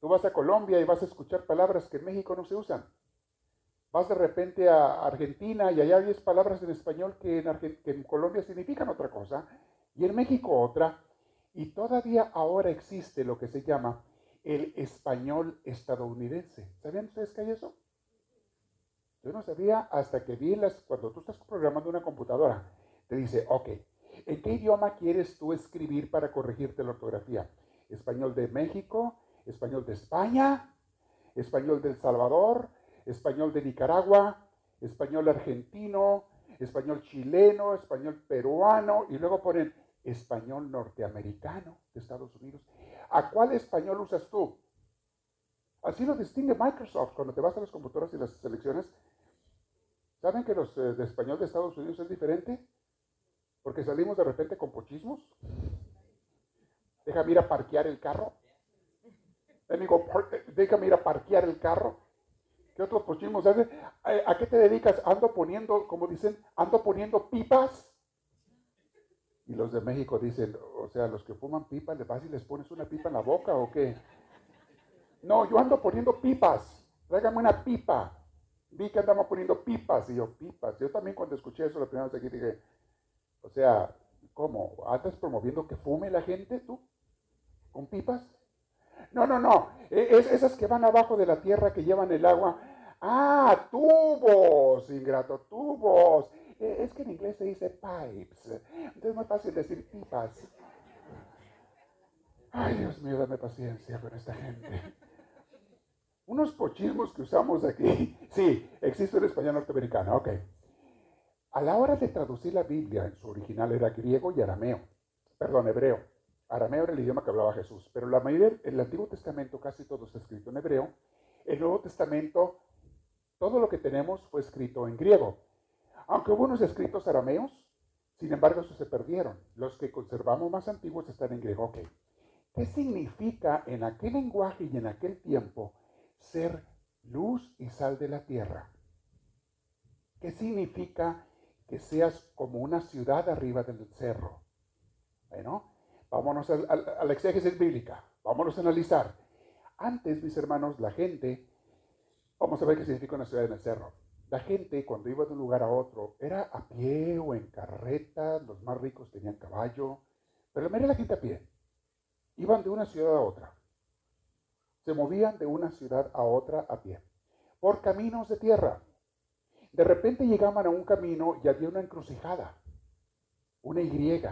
Tú 0.00 0.08
vas 0.08 0.24
a 0.24 0.32
Colombia 0.32 0.78
y 0.80 0.84
vas 0.84 1.02
a 1.02 1.06
escuchar 1.06 1.46
palabras 1.46 1.88
que 1.88 1.96
en 1.96 2.04
México 2.04 2.34
no 2.36 2.44
se 2.44 2.54
usan. 2.54 2.84
Vas 3.92 4.08
de 4.08 4.14
repente 4.14 4.68
a 4.68 5.04
Argentina 5.04 5.72
y 5.72 5.80
allá 5.80 5.98
hay 5.98 6.14
palabras 6.14 6.62
en 6.62 6.70
español 6.70 7.16
que 7.18 7.38
en, 7.38 7.78
que 7.82 7.90
en 7.90 8.02
Colombia 8.04 8.42
significan 8.42 8.88
otra 8.88 9.10
cosa 9.10 9.46
y 9.94 10.04
en 10.04 10.14
México 10.14 10.60
otra. 10.60 11.02
Y 11.54 11.66
todavía 11.66 12.30
ahora 12.34 12.70
existe 12.70 13.24
lo 13.24 13.38
que 13.38 13.48
se 13.48 13.62
llama 13.62 14.02
el 14.44 14.72
español 14.76 15.60
estadounidense. 15.64 16.68
¿Sabían 16.82 17.06
ustedes 17.06 17.32
que 17.32 17.40
hay 17.40 17.50
eso? 17.50 17.74
Yo 19.22 19.32
no 19.32 19.42
sabía 19.42 19.80
hasta 19.80 20.24
que 20.24 20.36
vi 20.36 20.56
las, 20.56 20.82
cuando 20.84 21.10
tú 21.10 21.20
estás 21.20 21.36
programando 21.38 21.90
una 21.90 22.02
computadora, 22.02 22.64
te 23.10 23.16
dice, 23.16 23.44
ok, 23.50 23.68
¿en 24.24 24.40
qué 24.40 24.54
idioma 24.54 24.94
quieres 24.94 25.36
tú 25.36 25.52
escribir 25.52 26.10
para 26.10 26.32
corregirte 26.32 26.82
la 26.82 26.90
ortografía? 26.90 27.50
¿Español 27.90 28.34
de 28.34 28.48
México? 28.48 29.16
¿Español 29.44 29.84
de 29.84 29.92
España? 29.92 30.74
¿Español 31.34 31.82
de 31.82 31.90
El 31.90 31.96
Salvador? 31.96 32.70
español 33.06 33.52
de 33.52 33.62
Nicaragua, 33.62 34.46
español 34.80 35.28
argentino, 35.28 36.24
español 36.58 37.02
chileno, 37.02 37.74
español 37.74 38.22
peruano 38.26 39.06
y 39.08 39.18
luego 39.18 39.42
ponen 39.42 39.74
español 40.04 40.70
norteamericano 40.70 41.78
de 41.92 42.00
Estados 42.00 42.34
Unidos. 42.36 42.62
¿A 43.10 43.30
cuál 43.30 43.52
español 43.52 44.00
usas 44.00 44.28
tú? 44.28 44.56
Así 45.82 46.04
lo 46.04 46.14
distingue 46.14 46.54
Microsoft 46.54 47.12
cuando 47.14 47.32
te 47.32 47.40
vas 47.40 47.56
a 47.56 47.60
las 47.60 47.70
computadoras 47.70 48.12
y 48.14 48.18
las 48.18 48.30
selecciones. 48.30 48.86
¿Saben 50.20 50.44
que 50.44 50.54
los 50.54 50.76
eh, 50.76 50.92
de 50.94 51.04
español 51.04 51.38
de 51.38 51.46
Estados 51.46 51.76
Unidos 51.78 51.98
es 52.00 52.08
diferente? 52.08 52.60
Porque 53.62 53.84
salimos 53.84 54.16
de 54.16 54.24
repente 54.24 54.56
con 54.56 54.70
pochismos. 54.70 55.20
Déjame 57.04 57.32
ir 57.32 57.38
a 57.38 57.48
parquear 57.48 57.86
el 57.86 57.98
carro. 57.98 58.32
Déjame 60.54 60.86
ir 60.86 60.94
a 60.94 61.02
parquear 61.02 61.44
el 61.44 61.58
carro. 61.58 61.98
¿Qué 62.74 62.82
otros 62.82 63.02
pochismos 63.02 63.46
hace? 63.46 63.68
¿A 64.02 64.38
qué 64.38 64.46
te 64.46 64.56
dedicas? 64.56 65.02
Ando 65.04 65.32
poniendo, 65.34 65.86
como 65.86 66.06
dicen, 66.06 66.38
ando 66.56 66.82
poniendo 66.82 67.28
pipas. 67.28 67.92
Y 69.46 69.54
los 69.54 69.72
de 69.72 69.80
México 69.80 70.18
dicen, 70.18 70.56
o 70.76 70.88
sea, 70.88 71.08
los 71.08 71.24
que 71.24 71.34
fuman 71.34 71.68
pipas, 71.68 71.98
¿le 71.98 72.04
vas 72.04 72.24
y 72.24 72.28
les 72.28 72.44
pones 72.44 72.70
una 72.70 72.84
pipa 72.84 73.08
en 73.08 73.14
la 73.14 73.20
boca 73.20 73.54
o 73.54 73.70
qué? 73.70 73.96
No, 75.22 75.48
yo 75.50 75.58
ando 75.58 75.82
poniendo 75.82 76.20
pipas. 76.20 76.86
Tráigame 77.08 77.38
una 77.38 77.64
pipa. 77.64 78.16
Vi 78.70 78.90
que 78.90 79.00
andamos 79.00 79.26
poniendo 79.26 79.62
pipas. 79.62 80.08
Y 80.08 80.14
yo, 80.14 80.32
pipas. 80.34 80.78
Yo 80.78 80.90
también 80.90 81.14
cuando 81.14 81.34
escuché 81.34 81.66
eso 81.66 81.80
la 81.80 81.86
primera 81.86 82.06
vez 82.06 82.14
aquí 82.14 82.28
dije, 82.28 82.62
o 83.42 83.48
sea, 83.50 83.94
¿cómo? 84.34 84.74
¿Andas 84.86 85.16
promoviendo 85.16 85.66
que 85.66 85.76
fume 85.76 86.10
la 86.10 86.22
gente 86.22 86.60
tú? 86.60 86.80
¿Con 87.72 87.86
pipas? 87.86 88.26
No, 89.12 89.26
no, 89.26 89.38
no. 89.38 89.70
E, 89.90 90.08
es, 90.18 90.30
esas 90.30 90.56
que 90.56 90.66
van 90.66 90.84
abajo 90.84 91.16
de 91.16 91.26
la 91.26 91.40
tierra 91.40 91.72
que 91.72 91.84
llevan 91.84 92.12
el 92.12 92.24
agua 92.26 92.58
Ah, 93.00 93.68
tubos, 93.70 94.90
ingrato, 94.90 95.40
tubos. 95.48 96.30
Eh, 96.58 96.78
Es 96.80 96.92
que 96.92 97.02
en 97.02 97.12
inglés 97.12 97.36
se 97.36 97.44
dice 97.44 97.70
pipes. 97.70 98.60
Entonces 98.74 99.04
es 99.10 99.14
más 99.14 99.26
fácil 99.26 99.54
decir 99.54 99.88
pipas. 99.90 100.46
Ay, 102.52 102.74
Dios 102.74 103.00
mío, 103.00 103.16
dame 103.16 103.38
paciencia 103.38 104.00
con 104.00 104.14
esta 104.14 104.34
gente. 104.34 104.68
Unos 106.26 106.52
pochismos 106.52 107.12
que 107.14 107.22
usamos 107.22 107.64
aquí. 107.64 108.16
Sí, 108.30 108.68
existe 108.82 109.16
en 109.18 109.24
español 109.24 109.54
norteamericano, 109.54 110.16
ok. 110.16 110.28
A 111.52 111.60
la 111.62 111.76
hora 111.76 111.96
de 111.96 112.08
traducir 112.08 112.54
la 112.54 112.62
Biblia, 112.62 113.06
en 113.06 113.16
su 113.16 113.28
original 113.28 113.72
era 113.72 113.90
griego 113.90 114.32
y 114.32 114.40
arameo. 114.40 114.80
Perdón, 115.36 115.66
hebreo. 115.66 115.98
Arameo 116.48 116.84
era 116.84 116.92
el 116.92 117.00
idioma 117.00 117.24
que 117.24 117.30
hablaba 117.30 117.52
Jesús. 117.54 117.90
Pero 117.92 118.08
la 118.08 118.20
mayoría, 118.20 118.52
el 118.62 118.78
Antiguo 118.78 119.08
Testamento 119.08 119.60
casi 119.60 119.84
todo 119.84 120.04
está 120.04 120.18
escrito 120.18 120.50
en 120.50 120.58
hebreo. 120.58 120.92
El 121.44 121.58
Nuevo 121.58 121.80
Testamento, 121.80 122.60
todo 123.38 123.58
lo 123.58 123.68
que 123.68 123.78
tenemos 123.78 124.22
fue 124.30 124.42
escrito 124.42 124.86
en 124.86 124.96
griego. 124.96 125.38
Aunque 126.06 126.30
hubo 126.30 126.44
unos 126.44 126.60
escritos 126.60 127.08
arameos, 127.08 127.52
sin 128.14 128.32
embargo, 128.32 128.60
esos 128.60 128.76
se 128.76 128.86
perdieron. 128.86 129.40
Los 129.56 129.76
que 129.76 129.90
conservamos 129.90 130.50
más 130.50 130.68
antiguos 130.68 131.08
están 131.08 131.32
en 131.32 131.40
griego. 131.40 131.72
¿Qué 132.54 132.66
significa 132.66 133.64
en 133.66 133.82
aquel 133.82 134.12
lenguaje 134.12 134.68
y 134.70 134.76
en 134.76 134.86
aquel 134.86 135.20
tiempo 135.20 135.72
ser 136.18 136.64
luz 137.04 137.54
y 137.58 137.70
sal 137.70 137.98
de 137.98 138.08
la 138.08 138.24
tierra? 138.26 138.70
¿Qué 140.20 140.30
significa 140.30 141.26
que 141.70 141.78
seas 141.78 142.28
como 142.34 142.58
una 142.58 142.80
ciudad 142.80 143.28
arriba 143.28 143.62
del 143.62 143.86
cerro? 143.94 144.40
Bueno, 145.28 145.72
vámonos 146.10 146.50
al- 146.50 146.66
al- 146.68 146.88
a 146.98 147.04
la 147.04 147.12
exégesis 147.12 147.56
bíblica. 147.56 148.04
Vámonos 148.24 148.58
a 148.58 148.62
analizar. 148.62 149.14
Antes, 149.78 150.20
mis 150.20 150.36
hermanos, 150.36 150.80
la 150.80 150.90
gente, 150.90 151.48
vamos 152.40 152.60
a 152.60 152.64
ver 152.66 152.76
qué 152.76 152.84
significa 152.84 153.14
una 153.14 153.24
ciudad 153.24 153.44
en 153.44 153.52
el 153.52 153.60
cerro. 153.60 153.92
La 154.30 154.40
gente, 154.40 154.84
cuando 154.84 155.10
iba 155.10 155.24
de 155.24 155.32
un 155.32 155.38
lugar 155.38 155.62
a 155.62 155.68
otro, 155.68 156.16
era 156.18 156.42
a 156.42 156.68
pie 156.68 157.20
o 157.20 157.34
en 157.36 157.46
carreta. 157.46 158.40
Los 158.40 158.60
más 158.64 158.80
ricos 158.80 159.08
tenían 159.12 159.36
caballo. 159.36 160.00
Pero 160.52 160.64
la 160.64 160.70
mayoría 160.70 160.88
de 160.88 160.92
la 160.94 160.98
gente 160.98 161.14
a 161.14 161.20
pie. 161.20 161.46
Iban 162.36 162.64
de 162.64 162.70
una 162.70 162.84
ciudad 162.84 163.16
a 163.16 163.20
otra. 163.20 163.54
Se 164.84 164.92
movían 164.92 165.38
de 165.38 165.46
una 165.46 165.70
ciudad 165.70 166.10
a 166.14 166.22
otra 166.24 166.66
a 166.68 166.80
pie. 166.82 167.00
Por 167.60 167.80
caminos 167.80 168.28
de 168.28 168.36
tierra. 168.38 168.82
De 169.72 169.84
repente 169.84 170.26
llegaban 170.26 170.66
a 170.66 170.70
un 170.70 170.84
camino 170.84 171.40
y 171.44 171.48
había 171.48 171.68
una 171.68 171.80
encrucijada. 171.80 172.60
Una 173.62 173.80
Y. 173.80 174.22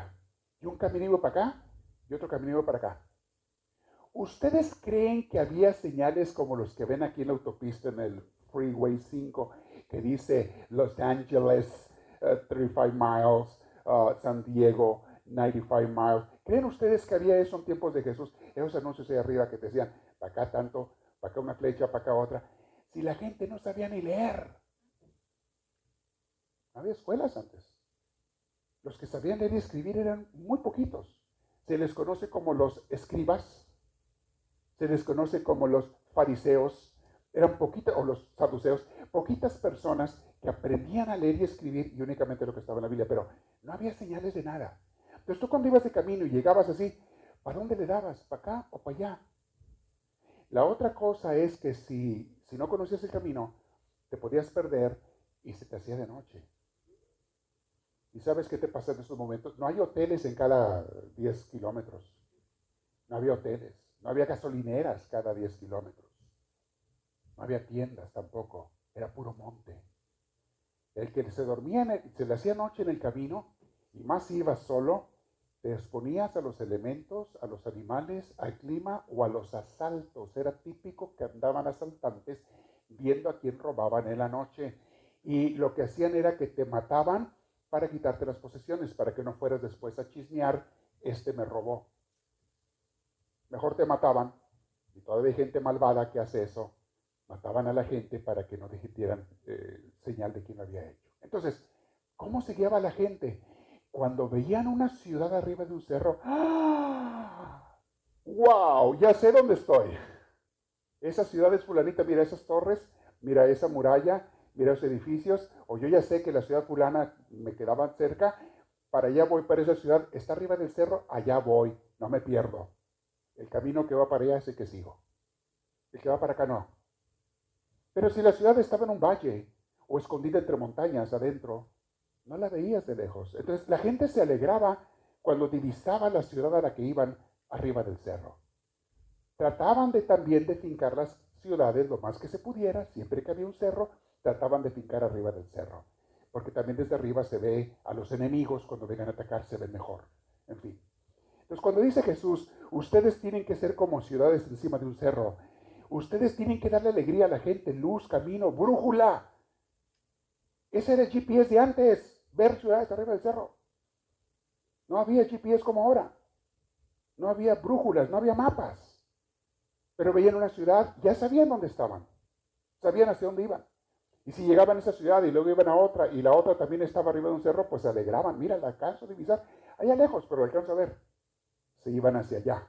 Y 0.60 0.66
un 0.66 0.76
camino 0.76 1.04
iba 1.04 1.20
para 1.20 1.40
acá 1.40 1.64
y 2.08 2.14
otro 2.14 2.28
camino 2.28 2.52
iba 2.52 2.66
para 2.66 2.78
acá. 2.78 3.02
¿Ustedes 4.12 4.74
creen 4.74 5.28
que 5.28 5.38
había 5.38 5.72
señales 5.72 6.32
como 6.32 6.56
los 6.56 6.74
que 6.74 6.84
ven 6.84 7.02
aquí 7.02 7.22
en 7.22 7.28
la 7.28 7.34
autopista 7.34 7.90
en 7.90 8.00
el 8.00 8.22
Freeway 8.50 8.98
5 8.98 9.50
que 9.88 10.00
dice 10.00 10.66
Los 10.70 10.98
Angeles 10.98 11.88
eh, 12.20 12.40
35 12.48 12.88
miles, 12.94 13.60
uh, 13.84 14.14
San 14.20 14.42
Diego 14.52 15.04
95 15.26 15.88
miles? 15.88 16.24
¿Creen 16.44 16.64
ustedes 16.64 17.06
que 17.06 17.14
había 17.14 17.38
eso 17.38 17.58
en 17.58 17.64
tiempos 17.64 17.94
de 17.94 18.02
Jesús? 18.02 18.34
Esos 18.56 18.74
anuncios 18.74 19.08
ahí 19.10 19.16
arriba 19.16 19.48
que 19.48 19.58
te 19.58 19.66
decían, 19.66 19.92
para 20.18 20.32
acá 20.32 20.50
tanto, 20.50 20.96
para 21.20 21.30
acá 21.30 21.40
una 21.40 21.54
flecha, 21.54 21.86
para 21.86 22.02
acá 22.02 22.14
otra. 22.14 22.42
Si 22.92 23.02
la 23.02 23.14
gente 23.14 23.46
no 23.46 23.58
sabía 23.58 23.88
ni 23.88 24.02
leer. 24.02 24.57
No 26.78 26.82
había 26.82 26.92
escuelas 26.92 27.36
antes. 27.36 27.74
Los 28.84 28.96
que 28.96 29.06
sabían 29.06 29.40
leer 29.40 29.52
y 29.52 29.56
escribir 29.56 29.98
eran 29.98 30.28
muy 30.32 30.58
poquitos. 30.58 31.18
Se 31.66 31.76
les 31.76 31.92
conoce 31.92 32.30
como 32.30 32.54
los 32.54 32.84
escribas, 32.88 33.68
se 34.76 34.86
les 34.86 35.02
conoce 35.02 35.42
como 35.42 35.66
los 35.66 35.90
fariseos, 36.14 36.96
eran 37.32 37.58
poquitas, 37.58 37.96
o 37.96 38.04
los 38.04 38.28
saduceos, 38.36 38.86
poquitas 39.10 39.58
personas 39.58 40.22
que 40.40 40.48
aprendían 40.48 41.10
a 41.10 41.16
leer 41.16 41.40
y 41.40 41.44
escribir 41.44 41.92
y 41.96 42.00
únicamente 42.00 42.46
lo 42.46 42.54
que 42.54 42.60
estaba 42.60 42.78
en 42.78 42.84
la 42.84 42.88
Biblia, 42.88 43.08
pero 43.08 43.28
no 43.64 43.72
había 43.72 43.92
señales 43.92 44.34
de 44.34 44.44
nada. 44.44 44.80
Entonces 45.16 45.40
tú 45.40 45.48
cuando 45.48 45.66
ibas 45.66 45.82
de 45.82 45.90
camino 45.90 46.26
y 46.26 46.30
llegabas 46.30 46.68
así, 46.68 46.96
¿para 47.42 47.58
dónde 47.58 47.74
le 47.74 47.86
dabas? 47.86 48.22
¿Para 48.22 48.40
acá 48.40 48.68
o 48.70 48.78
para 48.78 48.96
allá? 48.96 49.20
La 50.50 50.64
otra 50.64 50.94
cosa 50.94 51.34
es 51.34 51.58
que 51.58 51.74
si, 51.74 52.40
si 52.48 52.56
no 52.56 52.68
conocías 52.68 53.02
el 53.02 53.10
camino, 53.10 53.52
te 54.10 54.16
podías 54.16 54.48
perder 54.50 54.96
y 55.42 55.54
se 55.54 55.64
te 55.64 55.74
hacía 55.74 55.96
de 55.96 56.06
noche. 56.06 56.46
¿Y 58.18 58.20
sabes 58.20 58.48
qué 58.48 58.58
te 58.58 58.66
pasa 58.66 58.90
en 58.90 58.98
esos 59.00 59.16
momentos? 59.16 59.56
No 59.60 59.68
hay 59.68 59.78
hoteles 59.78 60.24
en 60.24 60.34
cada 60.34 60.84
10 61.16 61.44
kilómetros. 61.46 62.12
No 63.08 63.16
había 63.16 63.34
hoteles. 63.34 63.76
No 64.00 64.10
había 64.10 64.26
gasolineras 64.26 65.06
cada 65.06 65.32
10 65.32 65.56
kilómetros. 65.56 66.10
No 67.36 67.44
había 67.44 67.64
tiendas 67.64 68.12
tampoco. 68.12 68.72
Era 68.92 69.14
puro 69.14 69.34
monte. 69.34 69.80
El 70.96 71.12
que 71.12 71.30
se 71.30 71.44
dormía, 71.44 71.82
en 71.82 71.90
el- 71.92 72.12
se 72.16 72.26
le 72.26 72.34
hacía 72.34 72.56
noche 72.56 72.82
en 72.82 72.88
el 72.88 72.98
camino, 72.98 73.54
y 73.92 74.00
más 74.02 74.32
ibas 74.32 74.64
solo, 74.64 75.06
te 75.62 75.72
exponías 75.72 76.36
a 76.36 76.40
los 76.40 76.60
elementos, 76.60 77.38
a 77.40 77.46
los 77.46 77.68
animales, 77.68 78.34
al 78.38 78.58
clima 78.58 79.04
o 79.10 79.22
a 79.22 79.28
los 79.28 79.54
asaltos. 79.54 80.36
Era 80.36 80.60
típico 80.60 81.14
que 81.14 81.22
andaban 81.22 81.68
asaltantes 81.68 82.42
viendo 82.88 83.30
a 83.30 83.38
quién 83.38 83.60
robaban 83.60 84.08
en 84.08 84.18
la 84.18 84.28
noche. 84.28 84.76
Y 85.22 85.50
lo 85.50 85.72
que 85.72 85.82
hacían 85.82 86.16
era 86.16 86.36
que 86.36 86.48
te 86.48 86.64
mataban 86.64 87.32
para 87.70 87.88
quitarte 87.88 88.24
las 88.26 88.36
posesiones, 88.36 88.94
para 88.94 89.14
que 89.14 89.22
no 89.22 89.34
fueras 89.34 89.62
después 89.62 89.98
a 89.98 90.08
chismear, 90.08 90.66
este 91.02 91.32
me 91.32 91.44
robó. 91.44 91.88
Mejor 93.50 93.76
te 93.76 93.86
mataban, 93.86 94.34
y 94.94 95.00
todavía 95.00 95.30
hay 95.30 95.36
gente 95.36 95.60
malvada 95.60 96.10
que 96.10 96.18
hace 96.18 96.42
eso, 96.42 96.74
mataban 97.28 97.66
a 97.66 97.72
la 97.72 97.84
gente 97.84 98.18
para 98.18 98.46
que 98.46 98.56
no 98.56 98.68
dieran 98.94 99.26
eh, 99.46 99.92
señal 100.04 100.32
de 100.32 100.42
quién 100.42 100.58
lo 100.58 100.64
había 100.64 100.88
hecho. 100.88 101.08
Entonces, 101.20 101.64
¿cómo 102.16 102.40
se 102.40 102.54
guiaba 102.54 102.80
la 102.80 102.90
gente? 102.90 103.40
Cuando 103.90 104.28
veían 104.28 104.66
una 104.66 104.88
ciudad 104.88 105.34
arriba 105.34 105.64
de 105.64 105.74
un 105.74 105.82
cerro, 105.82 106.20
¡ah! 106.24 107.78
¡Wow! 108.24 108.98
Ya 108.98 109.14
sé 109.14 109.32
dónde 109.32 109.54
estoy. 109.54 109.90
Esa 111.00 111.24
ciudad 111.24 111.52
es 111.54 111.64
fulanita, 111.64 112.04
mira 112.04 112.22
esas 112.22 112.44
torres, 112.44 112.82
mira 113.20 113.46
esa 113.46 113.68
muralla, 113.68 114.28
mira 114.58 114.72
esos 114.72 114.84
edificios, 114.84 115.48
o 115.68 115.78
yo 115.78 115.86
ya 115.86 116.02
sé 116.02 116.22
que 116.22 116.32
la 116.32 116.42
ciudad 116.42 116.64
fulana 116.64 117.14
me 117.30 117.54
quedaba 117.54 117.94
cerca, 117.94 118.36
para 118.90 119.06
allá 119.06 119.24
voy, 119.24 119.42
para 119.42 119.62
esa 119.62 119.76
ciudad, 119.76 120.08
está 120.12 120.32
arriba 120.32 120.56
del 120.56 120.70
cerro, 120.70 121.06
allá 121.08 121.38
voy, 121.38 121.78
no 122.00 122.08
me 122.08 122.20
pierdo. 122.20 122.72
El 123.36 123.48
camino 123.48 123.86
que 123.86 123.94
va 123.94 124.08
para 124.08 124.24
allá 124.24 124.38
es 124.38 124.48
el 124.48 124.56
que 124.56 124.66
sigo. 124.66 125.00
El 125.92 126.00
que 126.00 126.08
va 126.08 126.18
para 126.18 126.32
acá 126.32 126.44
no. 126.44 126.66
Pero 127.92 128.10
si 128.10 128.20
la 128.20 128.32
ciudad 128.32 128.58
estaba 128.58 128.84
en 128.84 128.90
un 128.90 129.00
valle 129.00 129.48
o 129.86 129.96
escondida 129.96 130.40
entre 130.40 130.56
montañas 130.56 131.12
adentro, 131.12 131.68
no 132.24 132.36
la 132.36 132.48
veías 132.48 132.84
de 132.84 132.96
lejos. 132.96 133.36
Entonces 133.36 133.68
la 133.68 133.78
gente 133.78 134.08
se 134.08 134.22
alegraba 134.22 134.88
cuando 135.22 135.46
divisaba 135.46 136.10
la 136.10 136.22
ciudad 136.22 136.54
a 136.56 136.62
la 136.62 136.74
que 136.74 136.82
iban 136.82 137.16
arriba 137.50 137.84
del 137.84 137.96
cerro. 137.98 138.38
Trataban 139.36 139.92
de 139.92 140.02
también 140.02 140.46
de 140.46 140.56
fincar 140.56 140.96
las 140.96 141.16
ciudades 141.42 141.88
lo 141.88 141.98
más 141.98 142.18
que 142.18 142.26
se 142.26 142.40
pudiera, 142.40 142.86
siempre 142.86 143.22
que 143.22 143.30
había 143.30 143.46
un 143.46 143.54
cerro, 143.54 143.90
trataban 144.22 144.62
de 144.62 144.70
fincar 144.70 145.04
arriba 145.04 145.32
del 145.32 145.48
cerro, 145.50 145.84
porque 146.30 146.50
también 146.50 146.76
desde 146.76 146.94
arriba 146.94 147.24
se 147.24 147.38
ve 147.38 147.76
a 147.84 147.94
los 147.94 148.12
enemigos 148.12 148.64
cuando 148.66 148.86
vengan 148.86 149.08
a 149.08 149.12
atacar, 149.12 149.44
se 149.46 149.56
ven 149.56 149.72
mejor. 149.72 150.04
En 150.46 150.58
fin. 150.58 150.80
Entonces 151.42 151.62
cuando 151.62 151.80
dice 151.80 152.02
Jesús, 152.02 152.50
ustedes 152.70 153.20
tienen 153.20 153.44
que 153.44 153.54
ser 153.54 153.74
como 153.74 154.00
ciudades 154.02 154.46
encima 154.48 154.78
de 154.78 154.86
un 154.86 154.96
cerro, 154.96 155.38
ustedes 155.88 156.36
tienen 156.36 156.60
que 156.60 156.68
darle 156.68 156.90
alegría 156.90 157.24
a 157.24 157.28
la 157.28 157.38
gente, 157.38 157.72
luz, 157.72 158.06
camino, 158.08 158.52
brújula. 158.52 159.30
Ese 160.70 160.92
era 160.92 161.02
el 161.04 161.10
GPS 161.10 161.48
de 161.48 161.58
antes, 161.58 162.22
ver 162.32 162.56
ciudades 162.56 162.90
arriba 162.92 163.12
del 163.12 163.22
cerro. 163.22 163.56
No 164.88 164.98
había 164.98 165.24
GPS 165.24 165.62
como 165.62 165.82
ahora. 165.82 166.12
No 167.16 167.28
había 167.28 167.54
brújulas, 167.54 168.08
no 168.10 168.16
había 168.16 168.34
mapas. 168.34 169.02
Pero 169.96 170.12
veían 170.12 170.36
una 170.36 170.48
ciudad, 170.48 170.94
ya 171.02 171.14
sabían 171.14 171.48
dónde 171.48 171.66
estaban. 171.66 172.06
Sabían 172.80 173.08
hacia 173.08 173.26
dónde 173.26 173.42
iban. 173.42 173.66
Y 174.24 174.32
si 174.32 174.46
llegaban 174.46 174.76
a 174.76 174.80
esa 174.80 174.92
ciudad 174.92 175.22
y 175.22 175.30
luego 175.30 175.50
iban 175.50 175.68
a 175.68 175.76
otra 175.76 176.08
y 176.08 176.20
la 176.20 176.32
otra 176.32 176.56
también 176.56 176.82
estaba 176.82 177.10
arriba 177.10 177.30
de 177.30 177.36
un 177.36 177.42
cerro, 177.42 177.68
pues 177.68 177.82
se 177.82 177.88
alegraban. 177.88 178.38
Mira, 178.38 178.58
la 178.58 178.68
alcanzo 178.68 179.06
a 179.06 179.08
divisar. 179.08 179.42
Allá 179.78 179.96
lejos, 179.96 180.26
pero 180.26 180.44
alcanzo 180.44 180.72
a 180.72 180.74
ver. 180.74 181.00
Se 181.78 181.90
iban 181.90 182.16
hacia 182.16 182.38
allá. 182.38 182.68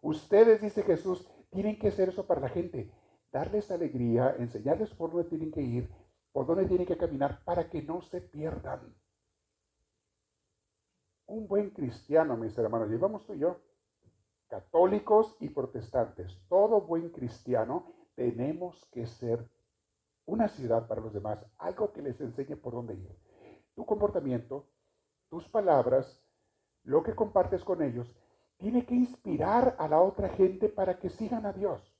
Ustedes, 0.00 0.62
dice 0.62 0.82
Jesús, 0.82 1.28
tienen 1.50 1.78
que 1.78 1.88
hacer 1.88 2.08
eso 2.08 2.26
para 2.26 2.40
la 2.40 2.48
gente. 2.48 2.90
Darles 3.30 3.70
alegría, 3.70 4.36
enseñarles 4.38 4.94
por 4.94 5.10
dónde 5.10 5.28
tienen 5.28 5.50
que 5.50 5.60
ir, 5.60 5.90
por 6.32 6.46
dónde 6.46 6.66
tienen 6.66 6.86
que 6.86 6.96
caminar 6.96 7.42
para 7.44 7.68
que 7.68 7.82
no 7.82 8.00
se 8.00 8.20
pierdan. 8.20 8.94
Un 11.26 11.48
buen 11.48 11.70
cristiano, 11.70 12.36
mis 12.36 12.56
hermanos, 12.56 12.88
llevamos 12.88 13.26
tú 13.26 13.34
y 13.34 13.40
yo, 13.40 13.60
católicos 14.48 15.36
y 15.40 15.48
protestantes, 15.48 16.40
todo 16.48 16.82
buen 16.82 17.10
cristiano 17.10 17.92
tenemos 18.14 18.86
que 18.92 19.06
ser 19.06 19.50
una 20.26 20.48
ciudad 20.48 20.86
para 20.86 21.00
los 21.00 21.12
demás, 21.12 21.38
algo 21.58 21.92
que 21.92 22.02
les 22.02 22.20
enseñe 22.20 22.56
por 22.56 22.74
dónde 22.74 22.94
ir. 22.94 23.16
Tu 23.74 23.86
comportamiento, 23.86 24.68
tus 25.28 25.48
palabras, 25.48 26.22
lo 26.82 27.02
que 27.02 27.14
compartes 27.14 27.64
con 27.64 27.82
ellos, 27.82 28.14
tiene 28.58 28.84
que 28.84 28.94
inspirar 28.94 29.76
a 29.78 29.88
la 29.88 30.00
otra 30.00 30.28
gente 30.30 30.68
para 30.68 30.98
que 30.98 31.10
sigan 31.10 31.46
a 31.46 31.52
Dios. 31.52 31.92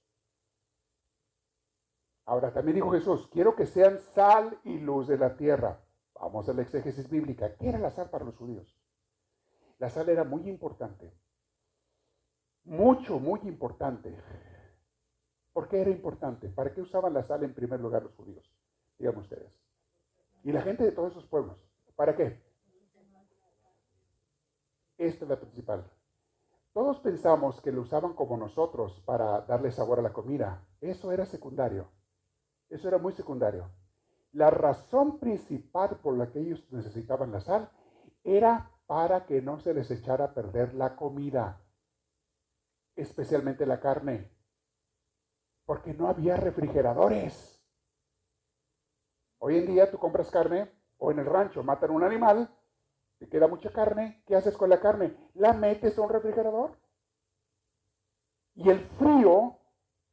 Ahora 2.24 2.52
también 2.52 2.76
dijo 2.76 2.90
Jesús, 2.90 3.28
quiero 3.28 3.54
que 3.54 3.66
sean 3.66 4.00
sal 4.00 4.58
y 4.64 4.78
luz 4.78 5.06
de 5.06 5.18
la 5.18 5.36
tierra. 5.36 5.80
Vamos 6.14 6.48
a 6.48 6.52
la 6.52 6.62
exégesis 6.62 7.08
bíblica. 7.08 7.54
¿Qué 7.56 7.68
era 7.68 7.78
la 7.78 7.90
sal 7.90 8.10
para 8.10 8.24
los 8.24 8.36
judíos? 8.36 8.76
La 9.78 9.90
sal 9.90 10.08
era 10.08 10.24
muy 10.24 10.48
importante. 10.48 11.12
Mucho, 12.64 13.20
muy 13.20 13.40
importante. 13.44 14.16
¿Por 15.56 15.68
qué 15.68 15.80
era 15.80 15.90
importante? 15.90 16.50
¿Para 16.50 16.70
qué 16.74 16.82
usaban 16.82 17.14
la 17.14 17.22
sal 17.22 17.42
en 17.42 17.54
primer 17.54 17.80
lugar 17.80 18.02
los 18.02 18.14
judíos? 18.14 18.52
Díganme 18.98 19.20
ustedes. 19.20 19.58
Y 20.42 20.52
la 20.52 20.60
gente 20.60 20.84
de 20.84 20.92
todos 20.92 21.12
esos 21.12 21.24
pueblos. 21.24 21.56
¿Para 21.94 22.14
qué? 22.14 22.44
Esta 24.98 25.24
es 25.24 25.30
la 25.30 25.40
principal. 25.40 25.90
Todos 26.74 26.98
pensamos 26.98 27.62
que 27.62 27.72
lo 27.72 27.80
usaban 27.80 28.12
como 28.12 28.36
nosotros 28.36 29.00
para 29.06 29.40
darle 29.46 29.72
sabor 29.72 29.98
a 29.98 30.02
la 30.02 30.12
comida. 30.12 30.62
Eso 30.82 31.10
era 31.10 31.24
secundario. 31.24 31.88
Eso 32.68 32.88
era 32.88 32.98
muy 32.98 33.14
secundario. 33.14 33.70
La 34.32 34.50
razón 34.50 35.18
principal 35.18 36.00
por 36.02 36.18
la 36.18 36.30
que 36.30 36.40
ellos 36.40 36.70
necesitaban 36.70 37.32
la 37.32 37.40
sal 37.40 37.70
era 38.24 38.72
para 38.86 39.24
que 39.24 39.40
no 39.40 39.58
se 39.58 39.72
les 39.72 39.90
echara 39.90 40.26
a 40.26 40.34
perder 40.34 40.74
la 40.74 40.96
comida, 40.96 41.62
especialmente 42.94 43.64
la 43.64 43.80
carne, 43.80 44.35
porque 45.66 45.92
no 45.92 46.08
había 46.08 46.36
refrigeradores. 46.36 47.62
Hoy 49.38 49.58
en 49.58 49.66
día 49.66 49.90
tú 49.90 49.98
compras 49.98 50.30
carne 50.30 50.70
o 50.96 51.10
en 51.10 51.18
el 51.18 51.26
rancho 51.26 51.62
matan 51.62 51.90
un 51.90 52.02
animal 52.02 52.50
te 53.18 53.28
queda 53.28 53.48
mucha 53.48 53.70
carne, 53.70 54.22
¿qué 54.26 54.36
haces 54.36 54.56
con 54.56 54.68
la 54.68 54.80
carne? 54.80 55.16
La 55.34 55.52
metes 55.52 55.96
a 55.96 56.02
un 56.02 56.10
refrigerador. 56.10 56.76
Y 58.54 58.68
el 58.70 58.80
frío, 58.98 59.58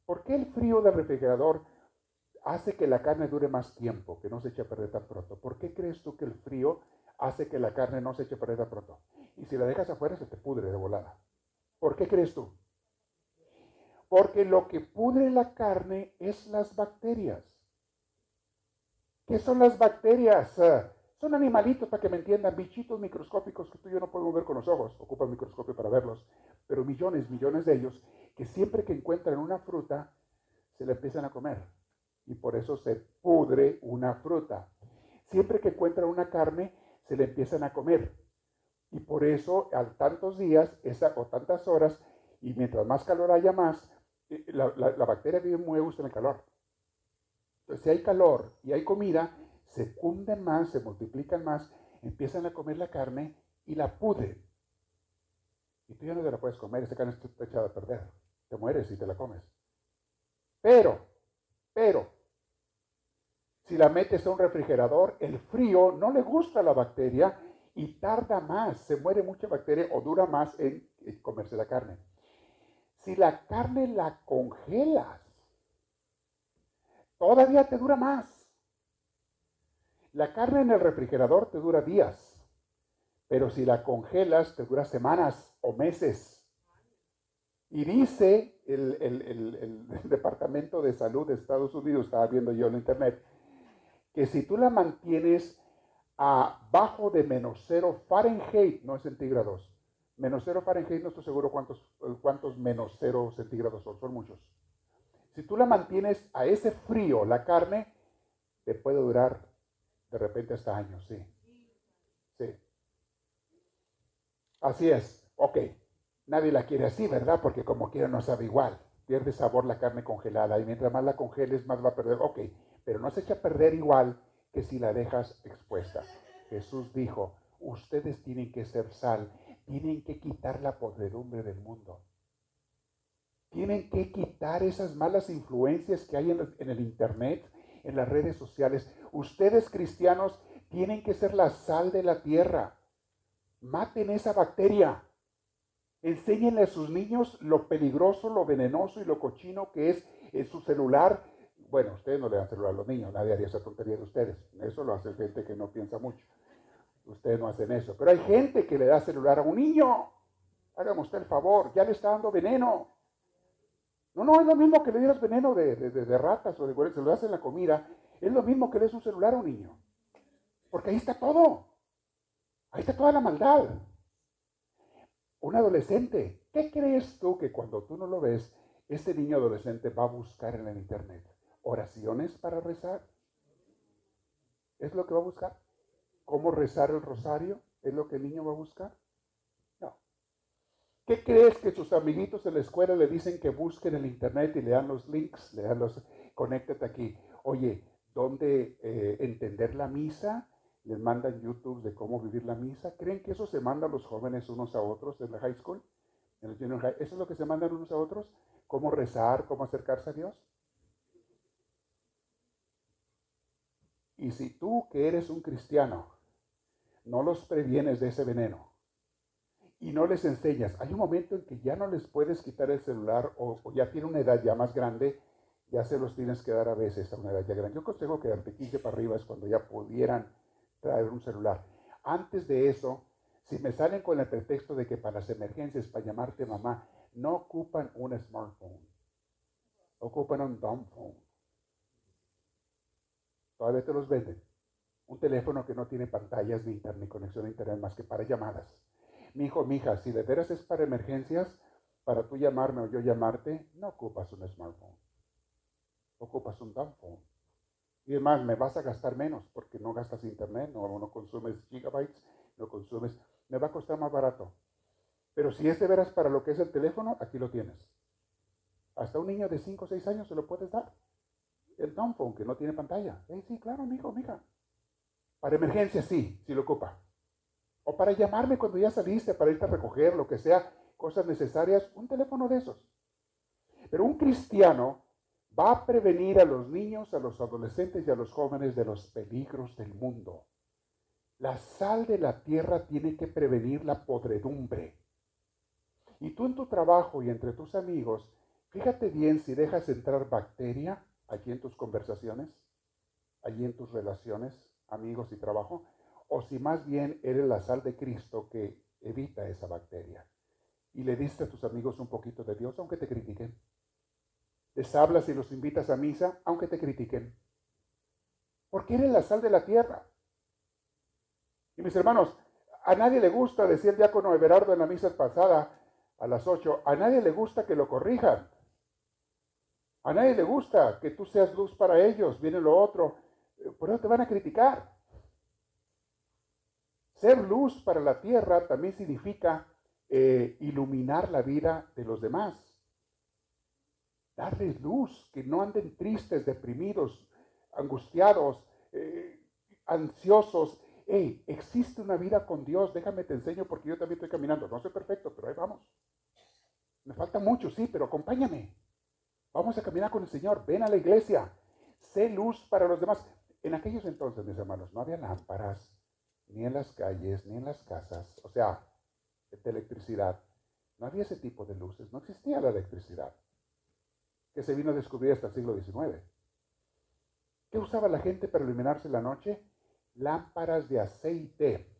¿por 0.05 0.23
qué 0.23 0.35
el 0.35 0.45
frío 0.47 0.81
del 0.81 0.93
refrigerador 0.93 1.65
hace 2.45 2.75
que 2.75 2.87
la 2.87 3.01
carne 3.01 3.27
dure 3.27 3.47
más 3.47 3.75
tiempo, 3.75 4.19
que 4.19 4.29
no 4.29 4.41
se 4.41 4.49
eche 4.49 4.61
a 4.61 4.69
perder 4.69 4.91
tan 4.91 5.07
pronto? 5.07 5.39
¿Por 5.39 5.57
qué 5.57 5.73
crees 5.73 6.01
tú 6.01 6.15
que 6.15 6.25
el 6.25 6.33
frío 6.33 6.81
hace 7.17 7.47
que 7.47 7.59
la 7.59 7.73
carne 7.73 7.99
no 7.99 8.13
se 8.13 8.23
eche 8.23 8.35
a 8.35 8.39
perder 8.39 8.57
tan 8.57 8.69
pronto? 8.69 8.99
Y 9.35 9.45
si 9.45 9.57
la 9.57 9.65
dejas 9.65 9.89
afuera 9.89 10.15
se 10.15 10.25
te 10.25 10.37
pudre 10.37 10.71
de 10.71 10.77
volada. 10.77 11.19
¿Por 11.79 11.95
qué 11.97 12.07
crees 12.07 12.33
tú? 12.33 12.53
Porque 14.13 14.45
lo 14.45 14.67
que 14.67 14.79
pudre 14.79 15.31
la 15.31 15.55
carne 15.55 16.13
es 16.19 16.45
las 16.45 16.75
bacterias. 16.75 17.43
¿Qué 19.25 19.39
son 19.39 19.57
las 19.57 19.75
bacterias? 19.79 20.51
Son 21.19 21.33
animalitos, 21.33 21.89
para 21.89 21.99
que 21.99 22.09
me 22.09 22.17
entiendan, 22.17 22.55
bichitos 22.55 22.99
microscópicos 22.99 23.71
que 23.71 23.79
tú 23.79 23.89
y 23.89 23.93
yo 23.93 23.99
no 23.99 24.11
podemos 24.11 24.35
ver 24.35 24.43
con 24.43 24.57
los 24.57 24.67
ojos, 24.67 24.95
ocupan 24.99 25.31
microscopio 25.31 25.75
para 25.75 25.89
verlos, 25.89 26.27
pero 26.67 26.85
millones, 26.85 27.27
millones 27.31 27.65
de 27.65 27.73
ellos, 27.73 28.03
que 28.35 28.45
siempre 28.45 28.83
que 28.83 28.93
encuentran 28.93 29.39
una 29.39 29.57
fruta, 29.57 30.13
se 30.77 30.85
la 30.85 30.91
empiezan 30.91 31.25
a 31.25 31.31
comer. 31.31 31.63
Y 32.27 32.35
por 32.35 32.55
eso 32.55 32.77
se 32.77 32.97
pudre 33.23 33.79
una 33.81 34.13
fruta. 34.13 34.69
Siempre 35.31 35.59
que 35.59 35.69
encuentran 35.69 36.07
una 36.07 36.29
carne, 36.29 36.71
se 37.07 37.17
la 37.17 37.23
empiezan 37.23 37.63
a 37.63 37.73
comer. 37.73 38.15
Y 38.91 38.99
por 38.99 39.23
eso, 39.23 39.71
a 39.73 39.83
tantos 39.85 40.37
días 40.37 40.71
esa, 40.83 41.13
o 41.15 41.25
tantas 41.25 41.67
horas, 41.67 41.99
y 42.41 42.53
mientras 42.53 42.85
más 42.85 43.05
calor 43.05 43.31
haya 43.31 43.53
más, 43.53 43.89
la, 44.47 44.73
la 44.75 45.05
bacteria 45.05 45.39
vive 45.39 45.57
muy 45.57 45.79
a 45.79 45.83
en 45.83 46.05
el 46.05 46.11
calor. 46.11 46.43
Entonces, 47.61 47.83
si 47.83 47.89
hay 47.89 48.03
calor 48.03 48.53
y 48.63 48.73
hay 48.73 48.83
comida, 48.83 49.37
se 49.67 49.95
cunden 49.95 50.43
más, 50.43 50.69
se 50.69 50.79
multiplican 50.79 51.43
más, 51.43 51.73
empiezan 52.01 52.45
a 52.45 52.53
comer 52.53 52.77
la 52.77 52.89
carne 52.89 53.35
y 53.65 53.75
la 53.75 53.97
pudren. 53.97 54.43
Y 55.87 55.95
tú 55.95 56.05
ya 56.05 56.13
no 56.13 56.23
te 56.23 56.31
la 56.31 56.39
puedes 56.39 56.57
comer, 56.57 56.83
esa 56.83 56.95
carne 56.95 57.13
está 57.13 57.43
echada 57.43 57.67
a 57.67 57.73
perder. 57.73 58.11
Te 58.49 58.57
mueres 58.57 58.91
y 58.91 58.97
te 58.97 59.07
la 59.07 59.15
comes. 59.15 59.41
Pero, 60.61 61.07
pero, 61.73 62.07
si 63.63 63.77
la 63.77 63.89
metes 63.89 64.25
a 64.25 64.31
un 64.31 64.39
refrigerador, 64.39 65.15
el 65.19 65.39
frío 65.39 65.91
no 65.93 66.11
le 66.11 66.21
gusta 66.21 66.59
a 66.59 66.63
la 66.63 66.73
bacteria 66.73 67.39
y 67.75 67.99
tarda 67.99 68.39
más, 68.39 68.79
se 68.81 68.97
muere 68.97 69.23
mucha 69.23 69.47
bacteria 69.47 69.87
o 69.91 70.01
dura 70.01 70.25
más 70.25 70.59
en 70.59 70.89
comerse 71.21 71.55
la 71.55 71.65
carne. 71.65 71.97
Si 73.03 73.17
la 73.17 73.45
carne 73.47 73.87
la 73.89 74.21
congelas, 74.23 75.21
todavía 77.17 77.67
te 77.67 77.77
dura 77.77 77.97
más. 77.97 78.49
La 80.13 80.31
carne 80.31 80.61
en 80.61 80.71
el 80.71 80.79
refrigerador 80.79 81.51
te 81.51 81.57
dura 81.57 81.81
días, 81.81 82.39
pero 83.27 83.49
si 83.49 83.65
la 83.65 83.83
congelas 83.83 84.55
te 84.55 84.63
dura 84.63 84.85
semanas 84.85 85.53
o 85.59 85.73
meses. 85.73 86.47
Y 87.69 87.83
dice 87.83 88.61
el, 88.67 89.85
Departamento 90.05 90.81
de 90.81 90.93
Salud 90.93 91.27
de 91.27 91.33
Estados 91.33 91.75
Unidos, 91.75 92.05
estaba 92.05 92.27
viendo 92.27 92.53
yo 92.53 92.67
en 92.67 92.75
internet, 92.75 93.21
que 94.13 94.27
si 94.27 94.43
tú 94.43 94.55
la 94.55 94.69
mantienes 94.69 95.59
abajo 96.15 97.09
de 97.09 97.23
menos 97.23 97.65
cero 97.67 98.01
Fahrenheit, 98.07 98.81
no 98.83 98.95
es 98.95 99.01
centígrados, 99.01 99.72
menos 100.23 100.43
cero 100.45 100.61
Fahrenheit, 100.61 101.03
no 101.03 101.09
estoy 101.09 101.25
seguro 101.25 101.51
cuántos, 101.51 101.85
cuántos 102.21 102.57
menos 102.57 102.95
cero 102.97 103.33
centígrados 103.35 103.83
son, 103.83 103.99
son 103.99 104.13
muchos. 104.13 104.39
Si 105.35 105.43
tú 105.43 105.57
la 105.57 105.65
mantienes 105.65 106.25
a 106.31 106.45
ese 106.45 106.71
frío, 106.71 107.25
la 107.25 107.43
carne 107.43 107.93
te 108.63 108.73
puede 108.73 108.99
durar 108.99 109.41
de 110.09 110.17
repente 110.17 110.53
hasta 110.53 110.77
años, 110.77 111.03
sí. 111.09 111.17
Sí. 112.37 112.55
Así 114.61 114.89
es. 114.89 115.29
Ok. 115.35 115.57
Nadie 116.27 116.53
la 116.53 116.65
quiere 116.65 116.85
así, 116.85 117.05
¿verdad? 117.05 117.41
Porque 117.41 117.65
como 117.65 117.91
quiera 117.91 118.07
no 118.07 118.21
sabe 118.21 118.45
igual. 118.45 118.79
Pierde 119.05 119.33
sabor 119.33 119.65
la 119.65 119.77
carne 119.77 120.05
congelada 120.05 120.57
y 120.57 120.63
mientras 120.63 120.93
más 120.93 121.03
la 121.03 121.17
congeles, 121.17 121.65
más 121.65 121.83
va 121.83 121.89
a 121.89 121.95
perder. 121.95 122.19
Ok. 122.21 122.39
Pero 122.85 122.99
no 122.99 123.11
se 123.11 123.19
echa 123.19 123.33
a 123.33 123.41
perder 123.41 123.73
igual 123.73 124.17
que 124.53 124.63
si 124.63 124.79
la 124.79 124.93
dejas 124.93 125.37
expuesta. 125.43 126.01
Jesús 126.49 126.93
dijo, 126.93 127.35
ustedes 127.59 128.23
tienen 128.23 128.53
que 128.53 128.63
ser 128.63 128.89
sal, 128.89 129.29
tienen 129.65 130.03
que 130.03 130.19
quitar 130.19 130.61
la 130.61 130.77
podredumbre 130.77 131.43
del 131.43 131.57
mundo. 131.57 132.01
Tienen 133.49 133.89
que 133.89 134.11
quitar 134.11 134.63
esas 134.63 134.95
malas 134.95 135.29
influencias 135.29 136.05
que 136.05 136.17
hay 136.17 136.31
en, 136.31 136.69
el 136.69 136.79
Internet, 136.79 137.49
en 137.83 137.95
las 137.95 138.09
redes 138.09 138.35
sociales. 138.35 138.91
Ustedes 139.11 139.69
cristianos 139.69 140.39
tienen 140.69 141.03
que 141.03 141.13
ser 141.13 141.35
la 141.35 141.51
sal 141.51 141.91
de 141.91 142.01
la 142.01 142.23
tierra. 142.23 142.79
Maten 143.61 144.09
esa 144.09 144.33
bacteria. 144.33 145.03
Enséñenle 146.01 146.63
a 146.63 146.67
sus 146.67 146.89
niños 146.89 147.39
lo 147.41 147.67
peligroso, 147.67 148.29
lo 148.29 148.43
venenoso 148.43 149.01
y 149.01 149.05
lo 149.05 149.19
cochino 149.19 149.71
que 149.71 149.91
es 149.91 150.07
en 150.31 150.45
su 150.47 150.61
celular. 150.61 151.23
Bueno, 151.69 151.93
ustedes 151.93 152.19
no 152.19 152.29
le 152.29 152.37
dan 152.37 152.49
celular 152.49 152.71
a 152.71 152.77
los 152.77 152.87
niños, 152.87 153.13
nadie 153.13 153.33
haría 153.33 153.47
esa 153.47 153.63
tontería 153.63 153.97
de 153.97 154.03
ustedes. 154.03 154.35
Eso 154.61 154.83
lo 154.83 154.93
hace 154.93 155.13
gente 155.13 155.43
que 155.43 155.55
no 155.55 155.71
piensa 155.71 155.99
mucho. 155.99 156.25
Ustedes 157.05 157.39
no 157.39 157.47
hacen 157.47 157.71
eso. 157.71 157.95
Pero 157.97 158.11
hay 158.11 158.19
gente 158.19 158.65
que 158.65 158.77
le 158.77 158.85
da 158.85 158.99
celular 159.01 159.39
a 159.39 159.41
un 159.41 159.55
niño. 159.55 160.09
Hágame 160.75 161.01
usted 161.01 161.19
el 161.19 161.25
favor, 161.25 161.71
ya 161.73 161.83
le 161.83 161.91
está 161.91 162.11
dando 162.11 162.31
veneno. 162.31 162.87
No, 164.15 164.23
no, 164.23 164.39
es 164.39 164.45
lo 164.45 164.55
mismo 164.55 164.83
que 164.83 164.91
le 164.91 164.99
dieras 164.99 165.19
veneno 165.19 165.53
de, 165.53 165.75
de, 165.75 166.17
ratas 166.17 166.59
o 166.59 166.67
de 166.67 166.93
se 166.93 167.01
lo 167.01 167.09
das 167.09 167.23
en 167.23 167.31
la 167.31 167.39
comida. 167.39 167.87
Es 168.21 168.31
lo 168.31 168.43
mismo 168.43 168.69
que 168.69 168.79
le 168.79 168.85
des 168.85 168.93
un 168.93 169.01
celular 169.01 169.33
a 169.33 169.37
un 169.37 169.45
niño. 169.45 169.77
Porque 170.69 170.91
ahí 170.91 170.95
está 170.95 171.19
todo. 171.19 171.67
Ahí 172.71 172.81
está 172.81 172.95
toda 172.95 173.11
la 173.11 173.19
maldad. 173.19 173.69
Un 175.39 175.55
adolescente, 175.55 176.41
¿qué 176.51 176.71
crees 176.71 177.19
tú 177.19 177.37
que 177.37 177.51
cuando 177.51 177.83
tú 177.83 177.97
no 177.97 178.07
lo 178.07 178.21
ves, 178.21 178.51
ese 178.87 179.13
niño 179.13 179.37
adolescente 179.37 179.89
va 179.89 180.03
a 180.03 180.07
buscar 180.07 180.55
en 180.55 180.67
el 180.67 180.77
internet? 180.77 181.23
¿Oraciones 181.63 182.37
para 182.37 182.61
rezar? 182.61 183.05
¿Es 184.79 184.93
lo 184.93 185.05
que 185.05 185.13
va 185.13 185.19
a 185.19 185.23
buscar? 185.23 185.62
¿Cómo 186.25 186.51
rezar 186.51 186.91
el 186.91 187.01
rosario? 187.01 187.61
¿Es 187.81 187.93
lo 187.93 188.07
que 188.07 188.15
el 188.15 188.23
niño 188.23 188.45
va 188.45 188.51
a 188.51 188.55
buscar? 188.55 188.95
¿Qué 191.05 191.21
crees 191.21 191.57
que 191.57 191.71
sus 191.71 191.91
amiguitos 191.91 192.45
en 192.45 192.53
la 192.53 192.61
escuela 192.61 192.95
le 192.95 193.07
dicen 193.07 193.37
que 193.37 193.49
busquen 193.49 193.95
en 193.95 194.05
el 194.05 194.11
internet 194.11 194.55
y 194.55 194.61
le 194.61 194.71
dan 194.71 194.87
los 194.87 195.05
links, 195.09 195.53
le 195.53 195.63
dan 195.63 195.79
los, 195.79 196.01
conéctate 196.33 196.85
aquí? 196.85 197.17
Oye, 197.43 197.83
¿dónde 198.15 198.77
eh, 198.81 199.17
entender 199.19 199.75
la 199.75 199.89
misa? 199.89 200.47
Les 200.85 200.97
mandan 200.97 201.41
YouTube 201.41 201.81
de 201.83 201.93
cómo 201.93 202.21
vivir 202.21 202.45
la 202.45 202.55
misa. 202.55 202.95
¿Creen 202.95 203.21
que 203.21 203.31
eso 203.31 203.45
se 203.45 203.59
manda 203.59 203.87
a 203.87 203.89
los 203.89 204.05
jóvenes 204.05 204.47
unos 204.47 204.75
a 204.75 204.81
otros 204.81 205.19
en 205.19 205.33
la 205.33 205.39
high 205.39 205.55
school? 205.55 205.83
En 206.41 206.51
el 206.51 206.57
junior 206.57 206.79
high? 206.79 206.95
¿Eso 206.99 207.15
es 207.15 207.19
lo 207.19 207.27
que 207.27 207.35
se 207.35 207.45
mandan 207.45 207.73
unos 207.73 207.91
a 207.91 207.97
otros? 207.97 208.25
¿Cómo 208.67 208.89
rezar? 208.89 209.45
¿Cómo 209.45 209.65
acercarse 209.65 210.09
a 210.09 210.13
Dios? 210.13 210.33
Y 214.23 214.31
si 214.31 214.49
tú 214.51 214.87
que 214.89 215.07
eres 215.07 215.29
un 215.29 215.41
cristiano 215.41 216.07
no 217.03 217.21
los 217.21 217.43
previenes 217.45 217.99
de 217.99 218.07
ese 218.07 218.23
veneno, 218.23 218.71
y 219.81 219.91
no 219.91 220.07
les 220.07 220.23
enseñas. 220.23 220.73
Hay 220.79 220.93
un 220.93 220.99
momento 220.99 221.35
en 221.35 221.41
que 221.43 221.59
ya 221.59 221.75
no 221.75 221.87
les 221.87 222.07
puedes 222.07 222.41
quitar 222.41 222.71
el 222.71 222.79
celular 222.79 223.33
o, 223.35 223.59
ya 223.73 223.91
tiene 223.91 224.07
una 224.07 224.19
edad 224.19 224.41
ya 224.41 224.55
más 224.55 224.73
grande, 224.73 225.19
ya 225.71 225.83
se 225.83 225.99
los 225.99 226.15
tienes 226.15 226.41
que 226.41 226.51
dar 226.51 226.69
a 226.69 226.73
veces 226.73 227.11
a 227.11 227.17
una 227.17 227.31
edad 227.31 227.45
ya 227.45 227.53
grande. 227.53 227.75
Yo 227.75 227.81
aconsejo 227.81 228.21
que 228.21 228.29
de 228.29 228.53
15 228.55 228.79
para 228.79 228.95
arriba 228.95 229.17
es 229.17 229.25
cuando 229.25 229.45
ya 229.45 229.67
pudieran 229.67 230.25
traer 230.79 231.09
un 231.09 231.19
celular. 231.19 231.65
Antes 232.03 232.47
de 232.47 232.69
eso, 232.69 233.03
si 233.41 233.59
me 233.59 233.73
salen 233.73 234.01
con 234.03 234.21
el 234.21 234.29
pretexto 234.29 234.73
de 234.73 234.87
que 234.87 234.95
para 234.95 235.19
las 235.19 235.29
emergencias, 235.29 235.85
para 235.87 236.05
llamarte 236.05 236.45
mamá, 236.45 236.87
no 237.15 237.33
ocupan 237.33 237.91
un 237.95 238.17
smartphone, 238.17 238.79
ocupan 239.99 240.39
un 240.39 240.61
dumb 240.61 240.87
phone. 240.95 241.22
Todavía 243.63 243.85
te 243.85 243.93
los 243.93 244.09
venden. 244.09 244.43
Un 245.07 245.19
teléfono 245.19 245.65
que 245.65 245.73
no 245.73 245.87
tiene 245.87 246.05
pantallas 246.05 246.65
ni, 246.65 246.73
internet, 246.73 247.01
ni 247.01 247.07
conexión 247.07 247.45
a 247.45 247.47
internet 247.47 247.79
más 247.79 247.95
que 247.95 248.03
para 248.03 248.25
llamadas. 248.25 248.67
Mi 249.35 249.45
hijo, 249.45 249.63
mi 249.63 249.77
hija, 249.77 249.95
si 249.95 250.11
de 250.11 250.21
veras 250.21 250.51
es 250.51 250.61
para 250.63 250.83
emergencias, 250.83 251.47
para 252.03 252.27
tú 252.27 252.35
llamarme 252.35 252.81
o 252.81 252.87
yo 252.87 252.99
llamarte, 252.99 253.65
no 253.75 253.87
ocupas 253.87 254.29
un 254.33 254.45
smartphone. 254.49 254.97
Ocupas 256.17 256.59
un 256.59 256.73
phone. 256.73 257.19
Y 258.05 258.11
además, 258.11 258.43
me 258.43 258.55
vas 258.55 258.75
a 258.75 258.81
gastar 258.81 259.15
menos 259.15 259.45
porque 259.53 259.79
no 259.79 259.93
gastas 259.93 260.25
internet, 260.25 260.69
no, 260.73 260.99
no 260.99 261.09
consumes 261.09 261.55
gigabytes, 261.69 262.21
no 262.57 262.67
consumes. 262.67 263.15
Me 263.47 263.59
va 263.59 263.67
a 263.67 263.71
costar 263.71 263.97
más 263.97 264.11
barato. 264.11 264.51
Pero 265.35 265.53
si 265.53 265.69
es 265.69 265.79
de 265.79 265.87
veras 265.87 266.09
para 266.09 266.27
lo 266.27 266.43
que 266.43 266.51
es 266.51 266.59
el 266.59 266.69
teléfono, 266.69 267.15
aquí 267.21 267.39
lo 267.39 267.49
tienes. 267.49 267.77
Hasta 268.97 269.19
un 269.19 269.27
niño 269.27 269.47
de 269.47 269.57
5 269.57 269.85
o 269.85 269.87
6 269.87 270.05
años 270.07 270.27
se 270.27 270.35
lo 270.35 270.47
puedes 270.47 270.69
dar. 270.69 270.93
El 271.77 271.93
phone 271.93 272.35
que 272.35 272.45
no 272.45 272.55
tiene 272.55 272.73
pantalla. 272.73 273.23
Eh, 273.27 273.41
sí, 273.47 273.59
claro, 273.59 273.83
amigo, 273.83 274.09
amiga. 274.09 274.41
Para 275.39 275.55
emergencia, 275.55 276.01
sí, 276.01 276.41
sí 276.45 276.53
lo 276.53 276.61
ocupa. 276.61 276.97
O 277.83 277.97
para 277.97 278.13
llamarme 278.13 278.57
cuando 278.57 278.77
ya 278.77 278.91
saliste, 278.91 279.33
para 279.33 279.51
irte 279.51 279.65
a 279.65 279.67
recoger, 279.67 280.15
lo 280.15 280.25
que 280.25 280.37
sea, 280.37 280.71
cosas 280.95 281.25
necesarias, 281.25 281.91
un 281.95 282.07
teléfono 282.07 282.47
de 282.47 282.57
esos. 282.57 282.77
Pero 283.89 284.05
un 284.05 284.17
cristiano 284.17 285.03
va 285.57 285.71
a 285.71 285.85
prevenir 285.85 286.39
a 286.39 286.45
los 286.45 286.69
niños, 286.69 287.13
a 287.13 287.19
los 287.19 287.39
adolescentes 287.41 288.07
y 288.07 288.11
a 288.11 288.15
los 288.15 288.31
jóvenes 288.31 288.75
de 288.75 288.85
los 288.85 289.07
peligros 289.07 289.75
del 289.75 289.93
mundo. 289.93 290.45
La 291.39 291.57
sal 291.57 292.05
de 292.05 292.17
la 292.17 292.41
tierra 292.43 292.87
tiene 292.87 293.17
que 293.17 293.27
prevenir 293.27 293.83
la 293.83 294.05
podredumbre. 294.05 294.97
Y 296.19 296.31
tú 296.31 296.45
en 296.45 296.55
tu 296.55 296.67
trabajo 296.67 297.21
y 297.21 297.29
entre 297.29 297.51
tus 297.51 297.75
amigos, 297.75 298.29
fíjate 298.69 299.09
bien 299.09 299.41
si 299.41 299.55
dejas 299.55 299.89
entrar 299.89 300.29
bacteria 300.29 301.03
aquí 301.27 301.51
en 301.51 301.59
tus 301.59 301.75
conversaciones, 301.75 302.49
allí 303.43 303.65
en 303.65 303.75
tus 303.75 303.91
relaciones, 303.91 304.71
amigos 304.87 305.31
y 305.31 305.37
trabajo, 305.37 305.85
o 306.27 306.41
si 306.41 306.59
más 306.59 306.85
bien 306.85 307.19
eres 307.23 307.45
la 307.45 307.61
sal 307.61 307.83
de 307.83 307.95
Cristo 307.95 308.49
que 308.49 308.81
evita 309.01 309.47
esa 309.47 309.67
bacteria. 309.67 310.27
Y 310.93 311.03
le 311.03 311.15
diste 311.15 311.43
a 311.43 311.49
tus 311.49 311.63
amigos 311.63 311.99
un 311.99 312.07
poquito 312.07 312.43
de 312.43 312.55
Dios, 312.55 312.77
aunque 312.79 312.97
te 312.97 313.07
critiquen. 313.07 313.59
Les 314.75 314.95
hablas 314.95 315.27
y 315.29 315.33
los 315.33 315.51
invitas 315.51 315.89
a 315.89 315.97
misa, 315.97 316.39
aunque 316.45 316.67
te 316.67 316.79
critiquen. 316.79 317.35
Porque 318.69 318.95
eres 318.95 319.11
la 319.11 319.21
sal 319.21 319.41
de 319.41 319.49
la 319.49 319.65
tierra. 319.65 320.07
Y 321.75 321.81
mis 321.81 321.95
hermanos, 321.95 322.35
a 322.83 322.95
nadie 322.95 323.19
le 323.19 323.29
gusta, 323.29 323.65
decía 323.65 323.91
el 323.91 323.97
diácono 323.97 324.33
Everardo 324.33 324.73
en 324.73 324.79
la 324.79 324.87
misa 324.87 325.15
pasada, 325.15 325.79
a 326.19 326.27
las 326.27 326.47
8, 326.47 326.81
a 326.85 326.95
nadie 326.95 327.21
le 327.21 327.31
gusta 327.31 327.65
que 327.65 327.75
lo 327.75 327.87
corrijan. 327.87 328.49
A 330.03 330.13
nadie 330.13 330.35
le 330.35 330.43
gusta 330.43 330.99
que 330.99 331.11
tú 331.11 331.25
seas 331.25 331.53
luz 331.55 331.73
para 331.75 332.05
ellos, 332.05 332.39
viene 332.41 332.59
lo 332.59 332.77
otro. 332.77 333.15
Por 333.79 333.89
eso 333.89 333.99
te 333.99 334.07
van 334.07 334.21
a 334.21 334.27
criticar. 334.27 334.91
Ser 337.15 337.37
luz 337.37 337.81
para 337.81 338.01
la 338.01 338.19
tierra 338.19 338.67
también 338.67 338.93
significa 338.93 339.65
eh, 340.09 340.57
iluminar 340.59 341.31
la 341.31 341.41
vida 341.41 341.89
de 341.95 342.03
los 342.03 342.19
demás. 342.19 342.53
Darles 344.35 344.81
luz, 344.81 345.29
que 345.31 345.43
no 345.43 345.61
anden 345.61 345.95
tristes, 345.95 346.45
deprimidos, 346.45 347.25
angustiados, 347.71 348.61
eh, 348.91 349.39
ansiosos. 349.85 350.81
Hey, 351.05 351.43
existe 351.47 352.01
una 352.01 352.17
vida 352.17 352.45
con 352.45 352.65
Dios, 352.65 352.93
déjame 352.93 353.23
te 353.23 353.35
enseño 353.35 353.65
porque 353.65 353.89
yo 353.89 353.97
también 353.97 354.17
estoy 354.17 354.29
caminando. 354.29 354.67
No 354.67 354.81
soy 354.81 354.91
perfecto, 354.91 355.33
pero 355.33 355.47
ahí 355.47 355.53
vamos. 355.55 355.79
Me 357.05 357.13
falta 357.13 357.39
mucho, 357.39 357.69
sí, 357.69 357.87
pero 357.87 358.05
acompáñame. 358.05 358.82
Vamos 359.53 359.77
a 359.77 359.83
caminar 359.83 360.09
con 360.09 360.23
el 360.23 360.29
Señor. 360.29 360.65
Ven 360.65 360.83
a 360.83 360.87
la 360.87 360.97
iglesia. 360.97 361.51
Sé 361.99 362.29
luz 362.29 362.65
para 362.69 362.87
los 362.87 362.99
demás. 362.99 363.25
En 363.61 363.75
aquellos 363.75 364.03
entonces, 364.05 364.43
mis 364.45 364.57
hermanos, 364.57 364.91
no 364.93 365.01
había 365.01 365.15
lámparas, 365.15 365.89
ni 366.49 366.65
en 366.65 366.73
las 366.73 366.91
calles, 366.91 367.45
ni 367.45 367.57
en 367.57 367.65
las 367.65 367.83
casas. 367.83 368.41
O 368.43 368.49
sea, 368.49 368.85
de 369.51 369.69
electricidad. 369.69 370.41
No 370.97 371.07
había 371.07 371.21
ese 371.21 371.37
tipo 371.37 371.65
de 371.65 371.75
luces. 371.75 372.11
No 372.11 372.19
existía 372.19 372.59
la 372.59 372.69
electricidad. 372.69 373.35
Que 374.53 374.63
se 374.63 374.75
vino 374.75 374.91
a 374.91 374.95
descubrir 374.95 375.31
hasta 375.31 375.47
el 375.47 375.53
siglo 375.53 375.75
XIX. 375.75 376.21
¿Qué 377.69 377.77
usaba 377.77 378.07
la 378.07 378.19
gente 378.19 378.47
para 378.47 378.63
iluminarse 378.63 379.09
la 379.09 379.21
noche? 379.21 379.63
Lámparas 380.15 380.89
de 380.89 380.99
aceite. 380.99 381.92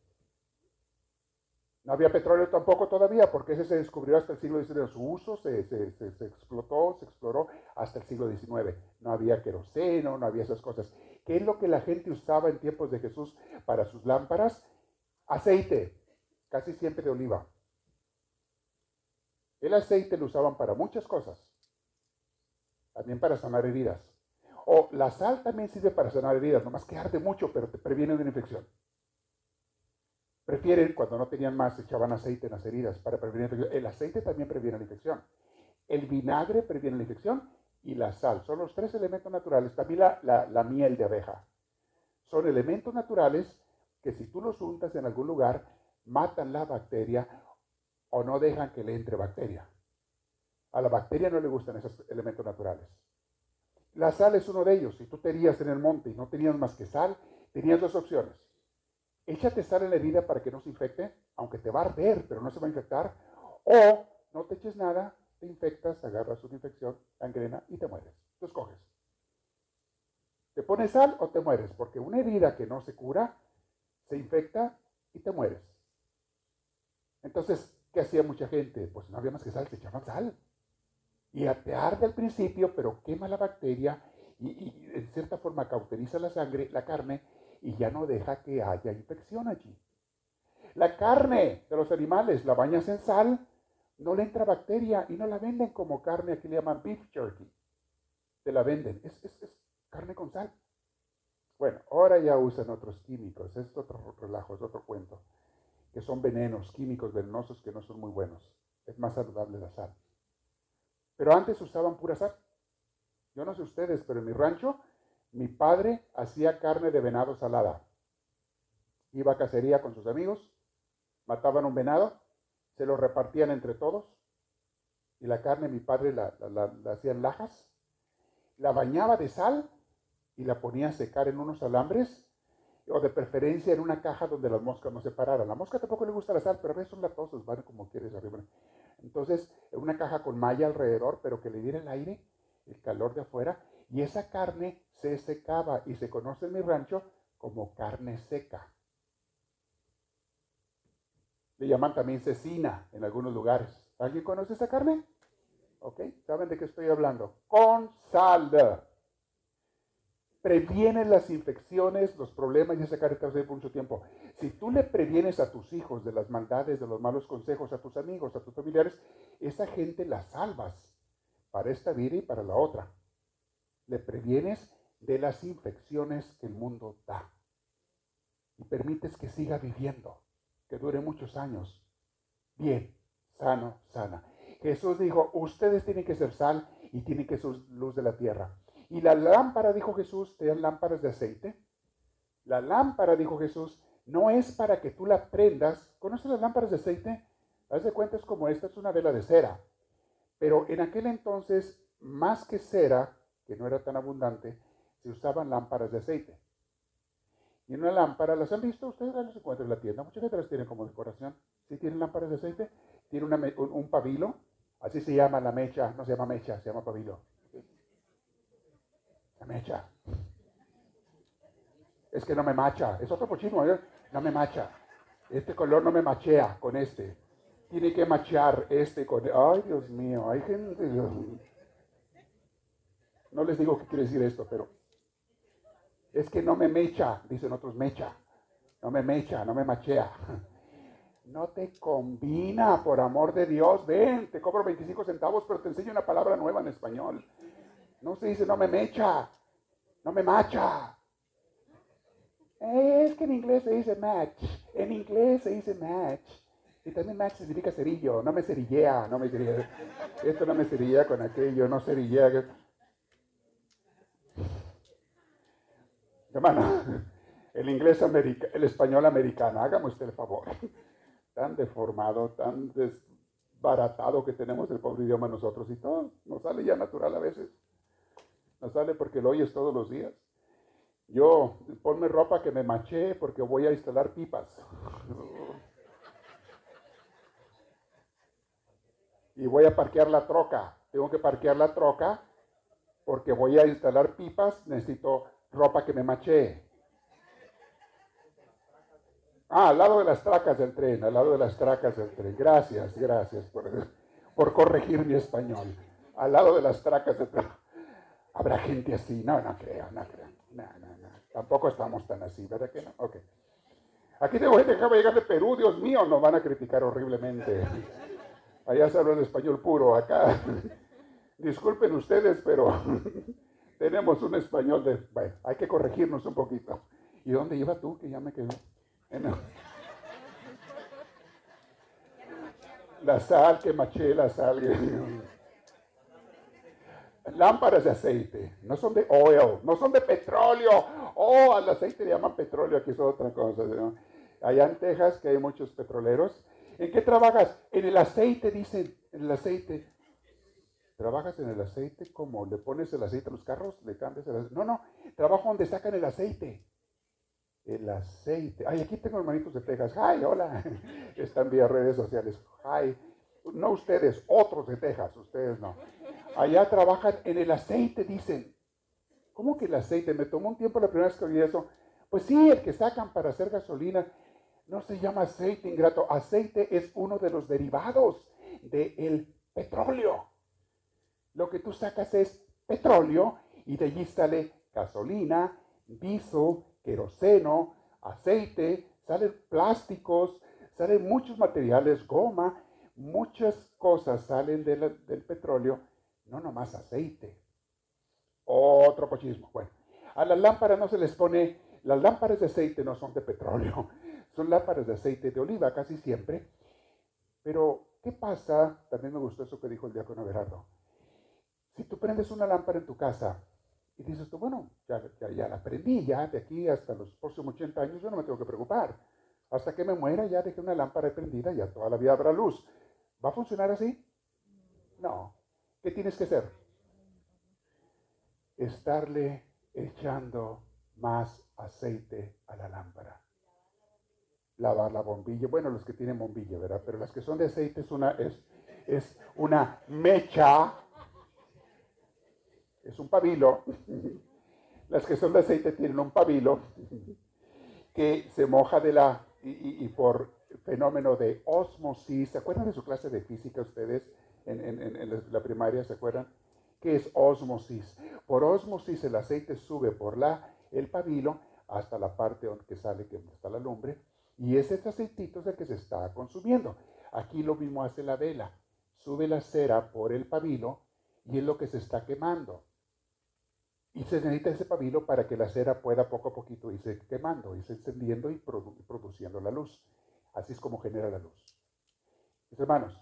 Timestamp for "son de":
338.77-339.05, 339.75-339.99, 402.95-403.21, 437.19-437.47, 445.15-445.39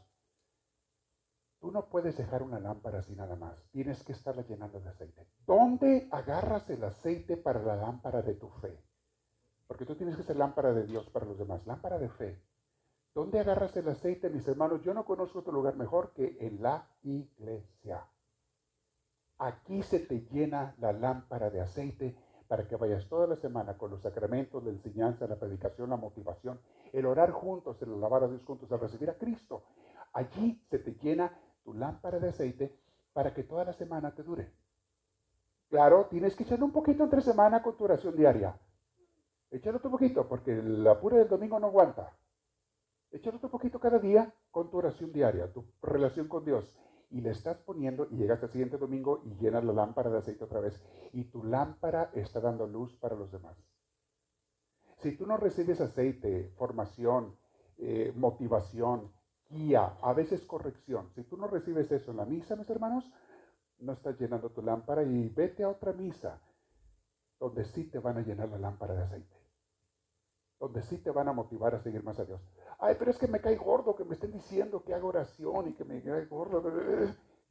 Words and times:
tú 1.60 1.72
no 1.72 1.88
puedes 1.88 2.18
dejar 2.18 2.44
una 2.44 2.60
lámpara 2.60 3.00
así 3.00 3.16
nada 3.16 3.38
más. 3.38 3.64
Tienes 3.72 4.04
que 4.04 4.12
estarla 4.12 4.42
llenando 4.42 4.82
de 4.82 4.90
aceite. 4.90 5.28
¿Dónde 5.46 6.10
agarras 6.12 6.70
el 6.70 6.84
aceite 6.84 7.38
para 7.38 7.62
la 7.62 7.78
lámpara 7.78 8.22
de 8.22 8.34
tu 8.34 8.50
fe? 8.50 8.78
Porque 9.68 9.86
tú 9.86 9.96
tienes 9.96 10.18
que 10.18 10.24
ser 10.24 10.36
lámpara 10.36 10.74
de 10.74 10.86
Dios 10.86 11.10
para 11.10 11.26
los 11.26 11.38
demás, 11.38 11.66
lámpara 11.66 11.98
de 11.98 12.10
fe. 12.10 12.42
¿Dónde 13.14 13.40
agarras 13.40 13.76
el 13.78 13.88
aceite, 13.88 14.30
mis 14.30 14.48
hermanos? 14.48 14.82
Yo 14.84 14.94
no 14.94 15.06
conozco 15.06 15.40
otro 15.40 15.54
lugar 15.54 15.78
mejor 15.78 16.12
que 16.12 16.38
en 16.42 16.62
la 16.62 16.88
iglesia. 17.04 18.06
Aquí 19.42 19.82
se 19.82 19.98
te 19.98 20.22
llena 20.32 20.76
la 20.78 20.94
lámpara 20.94 21.50
de 21.50 21.62
aceite 21.62 22.16
para 22.48 22.68
que 22.68 22.76
vayas 22.76 23.08
toda 23.10 23.26
la 23.26 23.36
semana 23.38 23.76
con 23.76 23.90
los 23.90 24.00
sacramentos, 24.04 24.64
la 24.64 24.70
enseñanza, 24.70 25.26
la 25.26 25.40
predicación, 25.40 25.90
la 25.90 25.98
motivación, 25.98 26.62
el 26.94 27.08
orar 27.08 27.32
juntos, 27.32 27.82
el 27.82 27.92
alabar 27.92 28.24
a 28.24 28.28
Dios 28.28 28.46
juntos, 28.46 28.72
el 28.72 28.80
recibir 28.80 29.10
a 29.10 29.18
Cristo. 29.18 29.64
Allí 30.14 30.64
se 30.70 30.78
te 30.78 30.94
llena 30.94 31.36
tu 31.64 31.74
lámpara 31.74 32.20
de 32.20 32.30
aceite 32.30 32.78
para 33.14 33.34
que 33.34 33.42
toda 33.42 33.66
la 33.66 33.74
semana 33.74 34.14
te 34.14 34.22
dure. 34.22 34.54
Claro, 35.70 36.06
tienes 36.06 36.36
que 36.36 36.44
echarle 36.44 36.66
un 36.66 36.72
poquito 36.72 37.04
entre 37.04 37.22
semana 37.22 37.64
con 37.64 37.76
tu 37.76 37.86
oración 37.86 38.16
diaria. 38.16 38.56
Échale 39.50 39.78
otro 39.78 39.90
poquito, 39.90 40.28
porque 40.28 40.54
la 40.54 41.00
pura 41.00 41.18
del 41.18 41.28
domingo 41.28 41.60
no 41.60 41.66
aguanta. 41.66 42.16
Échale 43.10 43.38
otro 43.38 43.50
poquito 43.50 43.80
cada 43.80 43.98
día 43.98 44.32
con 44.52 44.70
tu 44.70 44.78
oración 44.78 45.12
diaria, 45.12 45.52
tu 45.52 45.66
relación 45.82 46.28
con 46.28 46.46
Dios 46.46 46.72
y 47.12 47.22
le 47.22 47.32
estás 47.32 47.58
poniendo 47.58 48.08
y 48.10 48.18
llegas 48.18 48.42
al 48.42 48.50
siguiente 48.50 48.78
domingo 48.78 49.22
y 49.26 49.36
llenas 49.36 49.64
la 49.64 49.74
lámpara 49.74 50.10
de 50.10 50.18
aceite 50.20 50.44
otra 50.44 50.62
vez 50.62 50.82
y 51.14 51.26
tu 51.26 51.44
lámpara 51.44 52.10
está 52.14 52.40
dando 52.40 52.66
luz 52.68 52.96
para 52.96 53.16
los 53.16 53.32
demás. 53.32 53.58
Si 54.98 55.16
tú 55.18 55.26
no 55.26 55.38
recibes 55.38 55.82
aceite, 55.82 56.52
formación, 56.58 57.36
eh, 57.78 58.14
motivación, 58.16 59.12
guía, 59.50 59.98
a 60.02 60.14
veces 60.14 60.42
corrección, 60.46 61.10
si 61.16 61.24
tú 61.24 61.38
no 61.38 61.48
recibes 61.48 61.92
eso 61.92 62.12
en 62.12 62.18
la 62.18 62.26
misa, 62.26 62.56
mis 62.56 62.70
hermanos, 62.70 63.12
no 63.80 63.94
estás 63.94 64.20
llenando 64.20 64.52
tu 64.52 64.62
lámpara 64.62 65.04
y 65.04 65.30
vete 65.30 65.64
a 65.64 65.70
otra 65.70 65.92
misa 65.92 66.40
donde 67.40 67.66
sí 67.66 67.86
te 67.86 68.00
van 68.00 68.20
a 68.20 68.22
llenar 68.22 68.50
la 68.50 68.60
lámpara 68.60 68.94
de 68.94 69.04
aceite, 69.04 69.36
donde 70.62 70.84
sí 70.84 71.00
te 71.00 71.10
van 71.10 71.28
a 71.28 71.34
motivar 71.34 71.74
a 71.74 71.82
seguir 71.82 72.04
más 72.04 72.20
a 72.20 72.26
Dios. 72.26 72.40
Ay, 72.78 72.96
pero 73.00 73.10
es 73.10 73.18
que 73.18 73.28
me 73.28 73.42
cae 73.42 73.56
gordo 73.56 73.96
que 73.96 74.06
me 74.06 74.14
estén 74.14 74.32
diciendo 74.32 74.84
que 74.84 74.94
hago 74.94 75.08
oración 75.08 75.70
y 75.70 75.74
que 75.74 75.84
me 75.84 76.04
cae 76.04 76.26
gordo. 76.28 76.62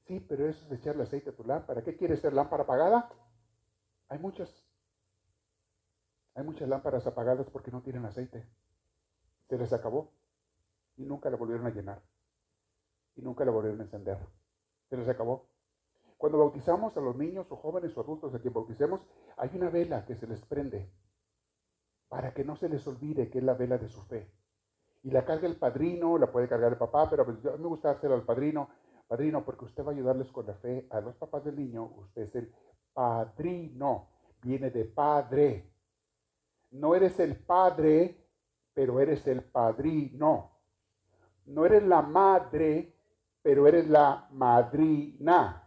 Sí, 0.07 0.20
pero 0.20 0.46
eso 0.46 0.64
es 0.66 0.79
echarle 0.79 1.03
aceite 1.03 1.31
a 1.31 1.35
tu 1.35 1.42
lámpara. 1.42 1.83
¿Qué 1.83 1.96
quieres 1.96 2.20
ser 2.20 2.33
lámpara 2.33 2.62
apagada? 2.62 3.11
Hay 4.09 4.20
muchas. 4.20 4.64
Hay 6.37 6.44
muchas 6.44 6.68
lámparas 6.68 7.05
apagadas 7.05 7.51
porque 7.51 7.73
no 7.73 7.83
tienen 7.83 8.05
aceite. 8.05 8.46
Se 9.49 9.59
les 9.59 9.73
acabó 9.73 10.12
y 10.96 11.05
nunca 11.05 11.31
la 11.31 11.37
volvieron 11.37 11.66
a 11.66 11.70
llenar. 11.70 12.01
Y 13.16 13.23
nunca 13.23 13.44
la 13.44 13.51
volvieron 13.51 13.81
a 13.81 13.85
encender. 13.85 14.18
Se 14.88 14.96
les 14.96 15.09
acabó. 15.09 15.49
Cuando 16.16 16.38
bautizamos 16.38 16.96
a 16.96 17.01
los 17.01 17.16
niños 17.16 17.51
o 17.51 17.57
jóvenes 17.57 17.96
o 17.96 18.03
adultos 18.03 18.33
a 18.37 18.38
quien 18.38 18.55
bauticemos, 18.55 19.01
hay 19.37 19.51
una 19.55 19.68
vela 19.68 20.07
que 20.07 20.14
se 20.14 20.29
les 20.29 20.40
prende 20.42 20.88
para 22.11 22.35
que 22.35 22.44
no 22.44 22.57
se 22.57 22.68
les 22.68 22.87
olvide 22.87 23.31
que 23.31 23.38
es 23.38 23.44
la 23.44 23.55
vela 23.55 23.79
de 23.79 23.88
su 23.88 24.03
fe 24.03 24.31
y 25.03 25.11
la 25.11 25.25
carga 25.25 25.49
el 25.49 25.57
padrino, 25.57 26.18
la 26.18 26.31
puede 26.31 26.49
cargar 26.49 26.73
el 26.73 26.79
papá, 26.79 27.09
pero 27.09 27.25
pues 27.25 27.42
me 27.42 27.66
gusta 27.66 27.90
hacerlo 27.90 28.16
al 28.16 28.25
padrino, 28.25 28.68
padrino, 29.09 29.44
porque 29.44 29.64
usted 29.64 29.85
va 29.85 29.90
a 29.90 29.94
ayudarles 29.94 30.31
con 30.31 30.46
la 30.46 30.55
fe 30.55 30.87
a 30.90 31.01
los 31.01 31.16
papás 31.16 31.44
del 31.44 31.57
niño, 31.57 31.85
usted 31.96 32.23
es 32.23 32.35
el 32.35 32.53
padrino, 32.92 34.09
viene 34.42 34.70
de 34.70 34.85
padre. 34.85 35.70
No 36.73 36.94
eres 36.94 37.18
el 37.18 37.37
padre, 37.37 38.27
pero 38.75 39.01
eres 39.01 39.27
el 39.27 39.42
padrino. 39.42 40.51
No 41.46 41.64
eres 41.64 41.83
la 41.83 42.03
madre, 42.03 42.94
pero 43.42 43.66
eres 43.66 43.88
la 43.88 44.29
madrina. 44.33 45.66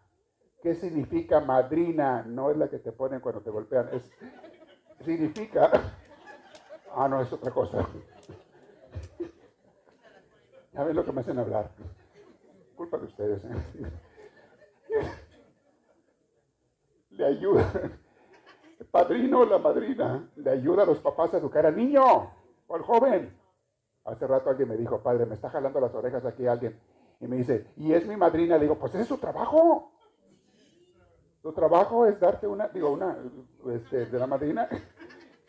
¿Qué 0.61 0.75
significa 0.75 1.41
madrina? 1.41 2.23
No 2.23 2.51
es 2.51 2.57
la 2.57 2.69
que 2.69 2.79
te 2.79 2.91
ponen 2.91 3.19
cuando 3.19 3.41
te 3.41 3.49
golpean, 3.49 3.89
es, 3.91 4.09
significa... 5.03 5.71
Ah, 6.95 7.07
no, 7.07 7.21
es 7.21 7.33
otra 7.33 7.51
cosa. 7.51 7.87
Ya 10.73 10.83
ven 10.83 10.95
lo 10.95 11.03
que 11.03 11.11
me 11.11 11.21
hacen 11.21 11.39
hablar. 11.39 11.71
Culpa 12.75 12.97
de 12.97 13.05
ustedes. 13.05 13.43
¿eh? 13.45 13.51
Le 17.11 17.25
ayuda. 17.25 17.71
El 18.79 18.85
padrino 18.87 19.39
o 19.39 19.45
la 19.45 19.57
madrina 19.57 20.29
le 20.35 20.49
ayuda 20.49 20.83
a 20.83 20.85
los 20.85 20.99
papás 20.99 21.33
a 21.33 21.37
educar 21.37 21.65
al 21.65 21.75
niño 21.75 22.03
o 22.67 22.75
al 22.75 22.81
joven. 22.81 23.35
Hace 24.05 24.27
rato 24.27 24.49
alguien 24.49 24.69
me 24.69 24.77
dijo, 24.77 25.01
padre, 25.01 25.25
me 25.25 25.35
está 25.35 25.49
jalando 25.49 25.79
las 25.79 25.93
orejas 25.93 26.25
aquí 26.25 26.45
alguien. 26.45 26.79
Y 27.19 27.27
me 27.27 27.37
dice, 27.37 27.71
¿y 27.77 27.93
es 27.93 28.05
mi 28.05 28.17
madrina? 28.17 28.57
Le 28.57 28.63
digo, 28.63 28.77
pues 28.77 28.93
ese 28.93 29.03
es 29.03 29.07
su 29.07 29.17
trabajo. 29.17 29.93
Tu 31.41 31.53
trabajo 31.53 32.05
es 32.05 32.19
darte 32.19 32.47
una, 32.47 32.67
digo, 32.67 32.91
una, 32.91 33.17
este, 33.71 34.05
de 34.05 34.19
la 34.19 34.27
madrina, 34.27 34.67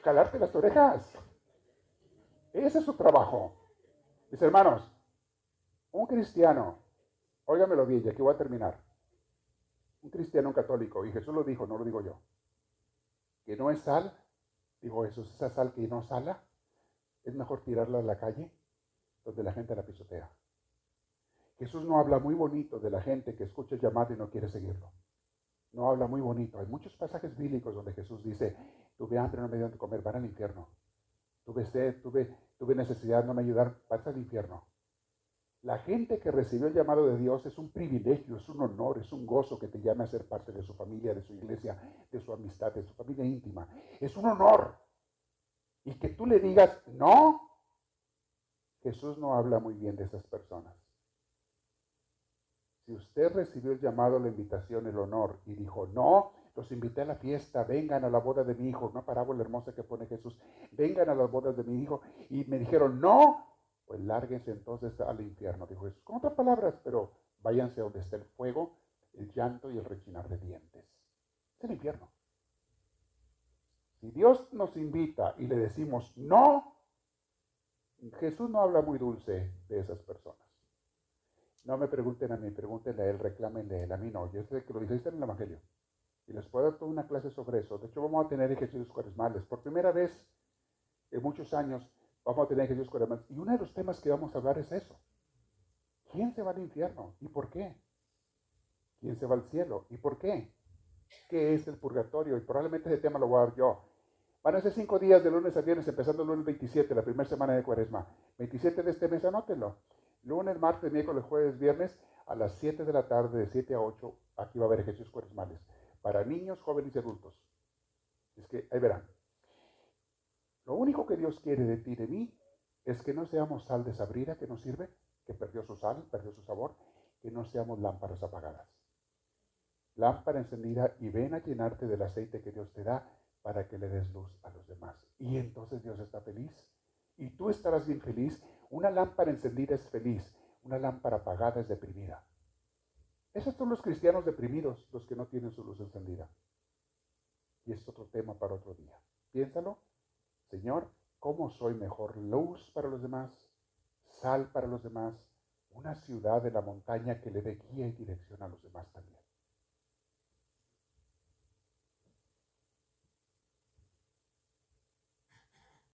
jalarte 0.02 0.38
las 0.38 0.54
orejas. 0.54 1.18
Ese 2.54 2.78
es 2.78 2.84
su 2.84 2.94
trabajo. 2.94 3.52
Mis 4.30 4.40
hermanos, 4.40 4.88
un 5.90 6.06
cristiano, 6.06 6.78
óigamelo 7.46 7.84
bien, 7.84 8.02
y 8.04 8.08
aquí 8.08 8.22
voy 8.22 8.32
a 8.32 8.38
terminar. 8.38 8.80
Un 10.02 10.10
cristiano, 10.10 10.48
un 10.48 10.54
católico, 10.54 11.04
y 11.04 11.10
Jesús 11.10 11.34
lo 11.34 11.42
dijo, 11.42 11.66
no 11.66 11.76
lo 11.76 11.84
digo 11.84 12.00
yo, 12.00 12.20
que 13.44 13.56
no 13.56 13.70
es 13.70 13.80
sal, 13.80 14.16
dijo 14.80 15.04
Jesús, 15.04 15.28
esa 15.34 15.50
sal 15.50 15.72
que 15.72 15.88
no 15.88 16.04
sala, 16.04 16.44
es 17.24 17.34
mejor 17.34 17.62
tirarla 17.62 17.98
a 17.98 18.02
la 18.02 18.18
calle 18.18 18.48
donde 19.24 19.42
la 19.42 19.52
gente 19.52 19.74
la 19.74 19.84
pisotea. 19.84 20.30
Jesús 21.58 21.84
no 21.84 21.98
habla 21.98 22.20
muy 22.20 22.34
bonito 22.34 22.78
de 22.78 22.90
la 22.90 23.02
gente 23.02 23.34
que 23.34 23.44
escucha 23.44 23.74
el 23.74 23.80
llamado 23.80 24.14
y 24.14 24.16
no 24.16 24.30
quiere 24.30 24.48
seguirlo. 24.48 24.92
No 25.72 25.90
habla 25.90 26.06
muy 26.06 26.20
bonito. 26.20 26.58
Hay 26.60 26.66
muchos 26.66 26.96
pasajes 26.96 27.36
bíblicos 27.36 27.74
donde 27.74 27.92
Jesús 27.94 28.22
dice, 28.22 28.56
tuve 28.96 29.18
hambre, 29.18 29.40
no 29.40 29.48
me 29.48 29.56
dieron 29.56 29.72
de 29.72 29.78
comer, 29.78 30.02
van 30.02 30.16
al 30.16 30.24
infierno. 30.24 30.68
Tuve 31.44 31.66
sed, 31.66 32.00
tuve, 32.02 32.35
tuve 32.59 32.74
necesidad, 32.74 33.24
no 33.24 33.35
me 33.35 33.42
ayudaron, 33.42 33.76
vas 33.88 34.07
al 34.07 34.16
infierno. 34.16 34.66
La 35.62 35.78
gente 35.78 36.18
que 36.18 36.30
recibió 36.30 36.66
el 36.66 36.74
llamado 36.74 37.07
de 37.07 37.16
Dios 37.16 37.46
es 37.46 37.57
un 37.57 37.70
privilegio, 37.70 38.37
es 38.37 38.48
un 38.50 38.61
honor, 38.61 38.98
es 38.98 39.11
un 39.12 39.24
gozo 39.24 39.59
que 39.59 39.68
te 39.68 39.80
llame 39.80 40.04
a 40.04 40.09
ser 40.09 40.28
parte 40.28 40.52
de 40.52 40.62
su 40.62 40.74
familia, 40.74 41.14
de 41.14 41.22
su 41.22 41.33
iglesia, 41.33 41.80
de 42.12 42.20
su 42.20 42.33
amistad, 42.35 42.72
de 42.72 42.83
su 42.83 42.92
familia 42.94 43.24
íntima. 43.24 43.66
Es 43.98 44.14
un 44.16 44.26
honor. 44.26 44.76
Y 45.85 45.94
que 45.94 46.11
tú 46.11 46.26
le 46.26 46.38
digas, 46.38 46.83
no, 46.88 47.40
Jesús 48.83 49.16
no 49.16 49.35
habla 49.35 49.59
muy 49.59 49.72
bien 49.72 49.96
de 49.96 50.04
esas 50.04 50.22
personas. 50.26 50.74
Si 52.85 52.92
usted 52.92 53.33
recibió 53.33 53.72
el 53.72 53.80
llamado, 53.80 54.18
la 54.18 54.28
invitación, 54.28 54.87
el 54.87 54.98
honor 54.98 55.40
y 55.46 55.54
dijo, 55.54 55.87
no, 55.87 56.33
los 56.56 56.70
invité 56.70 57.02
a 57.02 57.06
la 57.06 57.16
fiesta, 57.16 57.64
vengan 57.64 58.04
a 58.04 58.10
la 58.10 58.18
boda 58.18 58.44
de 58.44 58.54
mi 58.54 58.68
hijo, 58.68 58.88
una 58.88 59.04
parábola 59.04 59.42
hermosa 59.42 59.74
que 59.74 59.82
pone 59.82 60.07
Jesús, 60.07 60.36
vengan 60.72 61.09
a 61.09 61.14
las 61.14 61.30
bodas 61.30 61.57
de 61.57 61.64
mi 61.64 61.82
hijo, 61.82 62.00
y 62.30 62.44
me 62.44 62.59
dijeron, 62.59 63.00
no, 63.00 63.46
pues 63.86 64.00
lárguense 64.00 64.50
entonces 64.52 64.98
al 65.00 65.20
infierno, 65.20 65.66
dijo 65.66 65.84
Jesús. 65.84 66.02
Con 66.05 66.16
otras 66.16 66.34
palabras, 66.34 66.74
pero 66.84 67.12
váyanse 67.42 67.80
donde 67.80 68.00
está 68.00 68.16
el 68.16 68.24
fuego, 68.24 68.78
el 69.14 69.32
llanto 69.32 69.70
y 69.70 69.78
el 69.78 69.84
rechinar 69.84 70.28
de 70.28 70.38
dientes. 70.38 70.84
Es 71.59 71.64
el 71.64 71.72
infierno. 71.72 72.09
Si 74.00 74.11
Dios 74.11 74.52
nos 74.52 74.76
invita 74.76 75.34
y 75.38 75.46
le 75.46 75.57
decimos 75.57 76.12
no, 76.16 76.74
Jesús 78.18 78.50
no 78.50 78.61
habla 78.61 78.82
muy 78.82 78.98
dulce 78.98 79.50
de 79.68 79.80
esas 79.80 79.98
personas. 80.00 80.44
No 81.64 81.78
me 81.78 81.88
pregunten 81.88 82.30
a 82.32 82.36
mí, 82.36 82.50
pregúntenle 82.50 83.02
a 83.02 83.07
él, 83.07 83.18
reclámenle 83.18 83.76
a 83.76 83.84
él, 83.84 83.92
a 83.92 83.96
mí 83.96 84.11
no. 84.11 84.30
Yo 84.30 84.44
sé 84.44 84.64
que 84.64 84.72
lo 84.74 84.80
dice 84.80 85.09
en 85.09 85.16
el 85.16 85.22
Evangelio. 85.22 85.59
Y 86.27 86.33
les 86.33 86.47
puedo 86.47 86.70
dar 86.70 86.79
toda 86.79 86.91
una 86.91 87.07
clase 87.07 87.31
sobre 87.31 87.61
eso. 87.61 87.79
De 87.79 87.87
hecho, 87.87 88.03
vamos 88.03 88.25
a 88.25 88.29
tener 88.29 88.51
ejercicios 88.51 88.89
cuaresmales. 88.89 89.45
Por 89.45 89.62
primera 89.62 89.93
vez 89.93 90.27
en 91.11 91.22
muchos 91.22 91.53
años 91.53 91.89
Vamos 92.25 92.47
a 92.47 92.49
tener 92.49 92.68
Jesús 92.68 92.89
con 92.89 93.03
Y 93.29 93.39
uno 93.39 93.53
de 93.53 93.59
los 93.59 93.75
temas 93.75 94.01
que 94.01 94.09
vamos 94.09 94.35
a 94.35 94.39
hablar 94.39 94.59
es 94.59 94.72
eso. 94.72 94.99
¿Quién 96.11 96.33
se 96.33 96.43
va 96.43 96.53
al 96.53 96.59
infierno 96.59 97.16
y 97.20 97.29
por 97.29 97.51
qué? 97.51 97.77
¿Quién 99.01 99.16
se 99.18 99.27
va 99.27 99.35
al 99.35 99.43
cielo 99.51 99.87
y 99.91 99.99
por 99.99 100.18
qué? 100.18 100.51
¿Qué 101.29 101.55
es 101.55 101.68
el 101.68 101.77
purgatorio? 101.77 102.37
Y 102.37 102.41
probablemente 102.41 102.89
ese 102.89 103.03
tema 103.03 103.18
lo 103.18 103.29
voy 103.29 103.39
a 103.43 103.47
dar 103.47 103.55
yo. 103.57 103.85
Van 104.43 104.57
a 104.57 104.61
ser 104.61 104.72
cinco 104.72 104.99
días 104.99 105.22
de 105.22 105.31
lunes 105.31 105.57
a 105.57 105.61
viernes, 105.61 105.87
empezando 105.89 106.22
el 106.22 106.29
lunes 106.29 106.47
27, 106.47 106.95
la 106.95 107.03
primera 107.03 107.29
semana 107.29 107.55
de 107.55 107.62
cuaresma. 107.62 108.07
27 108.39 108.83
de 108.83 108.91
este 108.91 109.09
mes, 109.09 109.25
anótenlo. 109.25 109.77
Lunes, 110.22 110.59
martes, 110.59 110.93
miércoles, 110.93 111.25
jueves, 111.25 111.59
viernes. 111.59 111.99
a 112.27 112.35
las 112.35 112.53
7 112.53 112.87
de 112.87 112.93
la 112.93 113.07
tarde, 113.07 113.39
de 113.39 113.47
7 113.49 113.75
a 113.75 113.81
8, 113.81 114.16
aquí 114.39 114.59
va 114.59 114.64
a 114.64 114.68
haber 114.68 114.81
ejercicios 114.81 115.11
cuaresmales 115.11 115.61
para 116.05 116.22
niños, 116.22 116.61
jóvenes 116.61 116.94
y 116.94 116.98
adultos. 116.98 117.32
Es 118.36 118.46
que 118.46 118.68
ahí 118.70 118.78
verán. 118.78 119.09
Lo 120.66 120.74
único 120.74 121.07
que 121.07 121.16
Dios 121.16 121.40
quiere 121.40 121.64
de 121.64 121.78
ti 121.78 121.92
y 121.92 121.96
de 121.96 122.07
mí 122.07 122.38
es 122.84 123.02
que 123.02 123.14
no 123.14 123.24
seamos 123.24 123.64
sal 123.64 123.84
desabrida 123.84 124.36
que 124.36 124.46
no 124.46 124.59
sirve, 124.59 124.90
que 125.24 125.32
perdió 125.32 125.62
su 125.62 125.76
sal, 125.76 126.07
perdió 126.11 126.30
su 126.32 126.42
sabor, 126.42 126.76
que 127.22 127.30
no 127.30 127.46
seamos 127.46 127.78
lámparas 127.78 128.22
apagadas. 128.22 128.68
Lámpara 129.94 130.40
encendida 130.40 130.94
y 131.00 131.09
ven 131.09 131.32
a 131.32 131.42
llenarte 131.42 131.86
del 131.86 132.02
aceite 132.02 132.42
que 132.42 132.52
Dios 132.52 132.70
te 132.74 132.84
da 132.84 133.09
para 133.40 133.66
que 133.66 133.78
le 133.78 133.88
des 133.88 134.07
luz 134.12 134.28
a 134.42 134.50
los 134.50 134.66
demás. 134.66 134.94
Y 135.18 135.38
entonces 135.38 135.82
Dios 135.82 135.98
está 136.00 136.20
feliz. 136.20 136.52
Y 137.16 137.30
tú 137.30 137.48
estarás 137.48 137.86
bien 137.86 138.02
feliz. 138.02 138.44
Una 138.68 138.90
lámpara 138.90 139.30
encendida 139.30 139.74
es 139.74 139.88
feliz. 139.88 140.36
Una 140.64 140.78
lámpara 140.78 141.16
apagada 141.16 141.62
es 141.62 141.68
deprimida. 141.68 142.26
Esos 143.35 143.57
son 143.57 143.68
los 143.68 143.82
cristianos 143.82 144.24
deprimidos, 144.24 144.87
los 144.93 145.05
que 145.05 145.16
no 145.16 145.26
tienen 145.26 145.51
su 145.51 145.64
luz 145.64 145.80
encendida. 145.80 146.30
Y 147.66 147.72
es 147.72 147.89
otro 147.89 148.07
tema 148.07 148.39
para 148.39 148.55
otro 148.55 148.74
día. 148.74 148.97
Piénsalo. 149.32 149.80
Señor, 150.51 150.89
¿cómo 151.18 151.51
soy 151.51 151.74
mejor 151.74 152.16
luz 152.16 152.70
para 152.72 152.89
los 152.89 153.03
demás? 153.03 153.30
Sal 154.20 154.53
para 154.53 154.68
los 154.68 154.85
demás. 154.85 155.14
Una 155.72 155.97
ciudad 155.97 156.43
de 156.43 156.53
la 156.53 156.61
montaña 156.61 157.20
que 157.20 157.32
le 157.32 157.43
dé 157.43 157.57
guía 157.57 157.89
y 157.89 157.93
dirección 157.93 158.41
a 158.41 158.49
los 158.49 158.62
demás 158.62 158.87
también. 158.93 159.24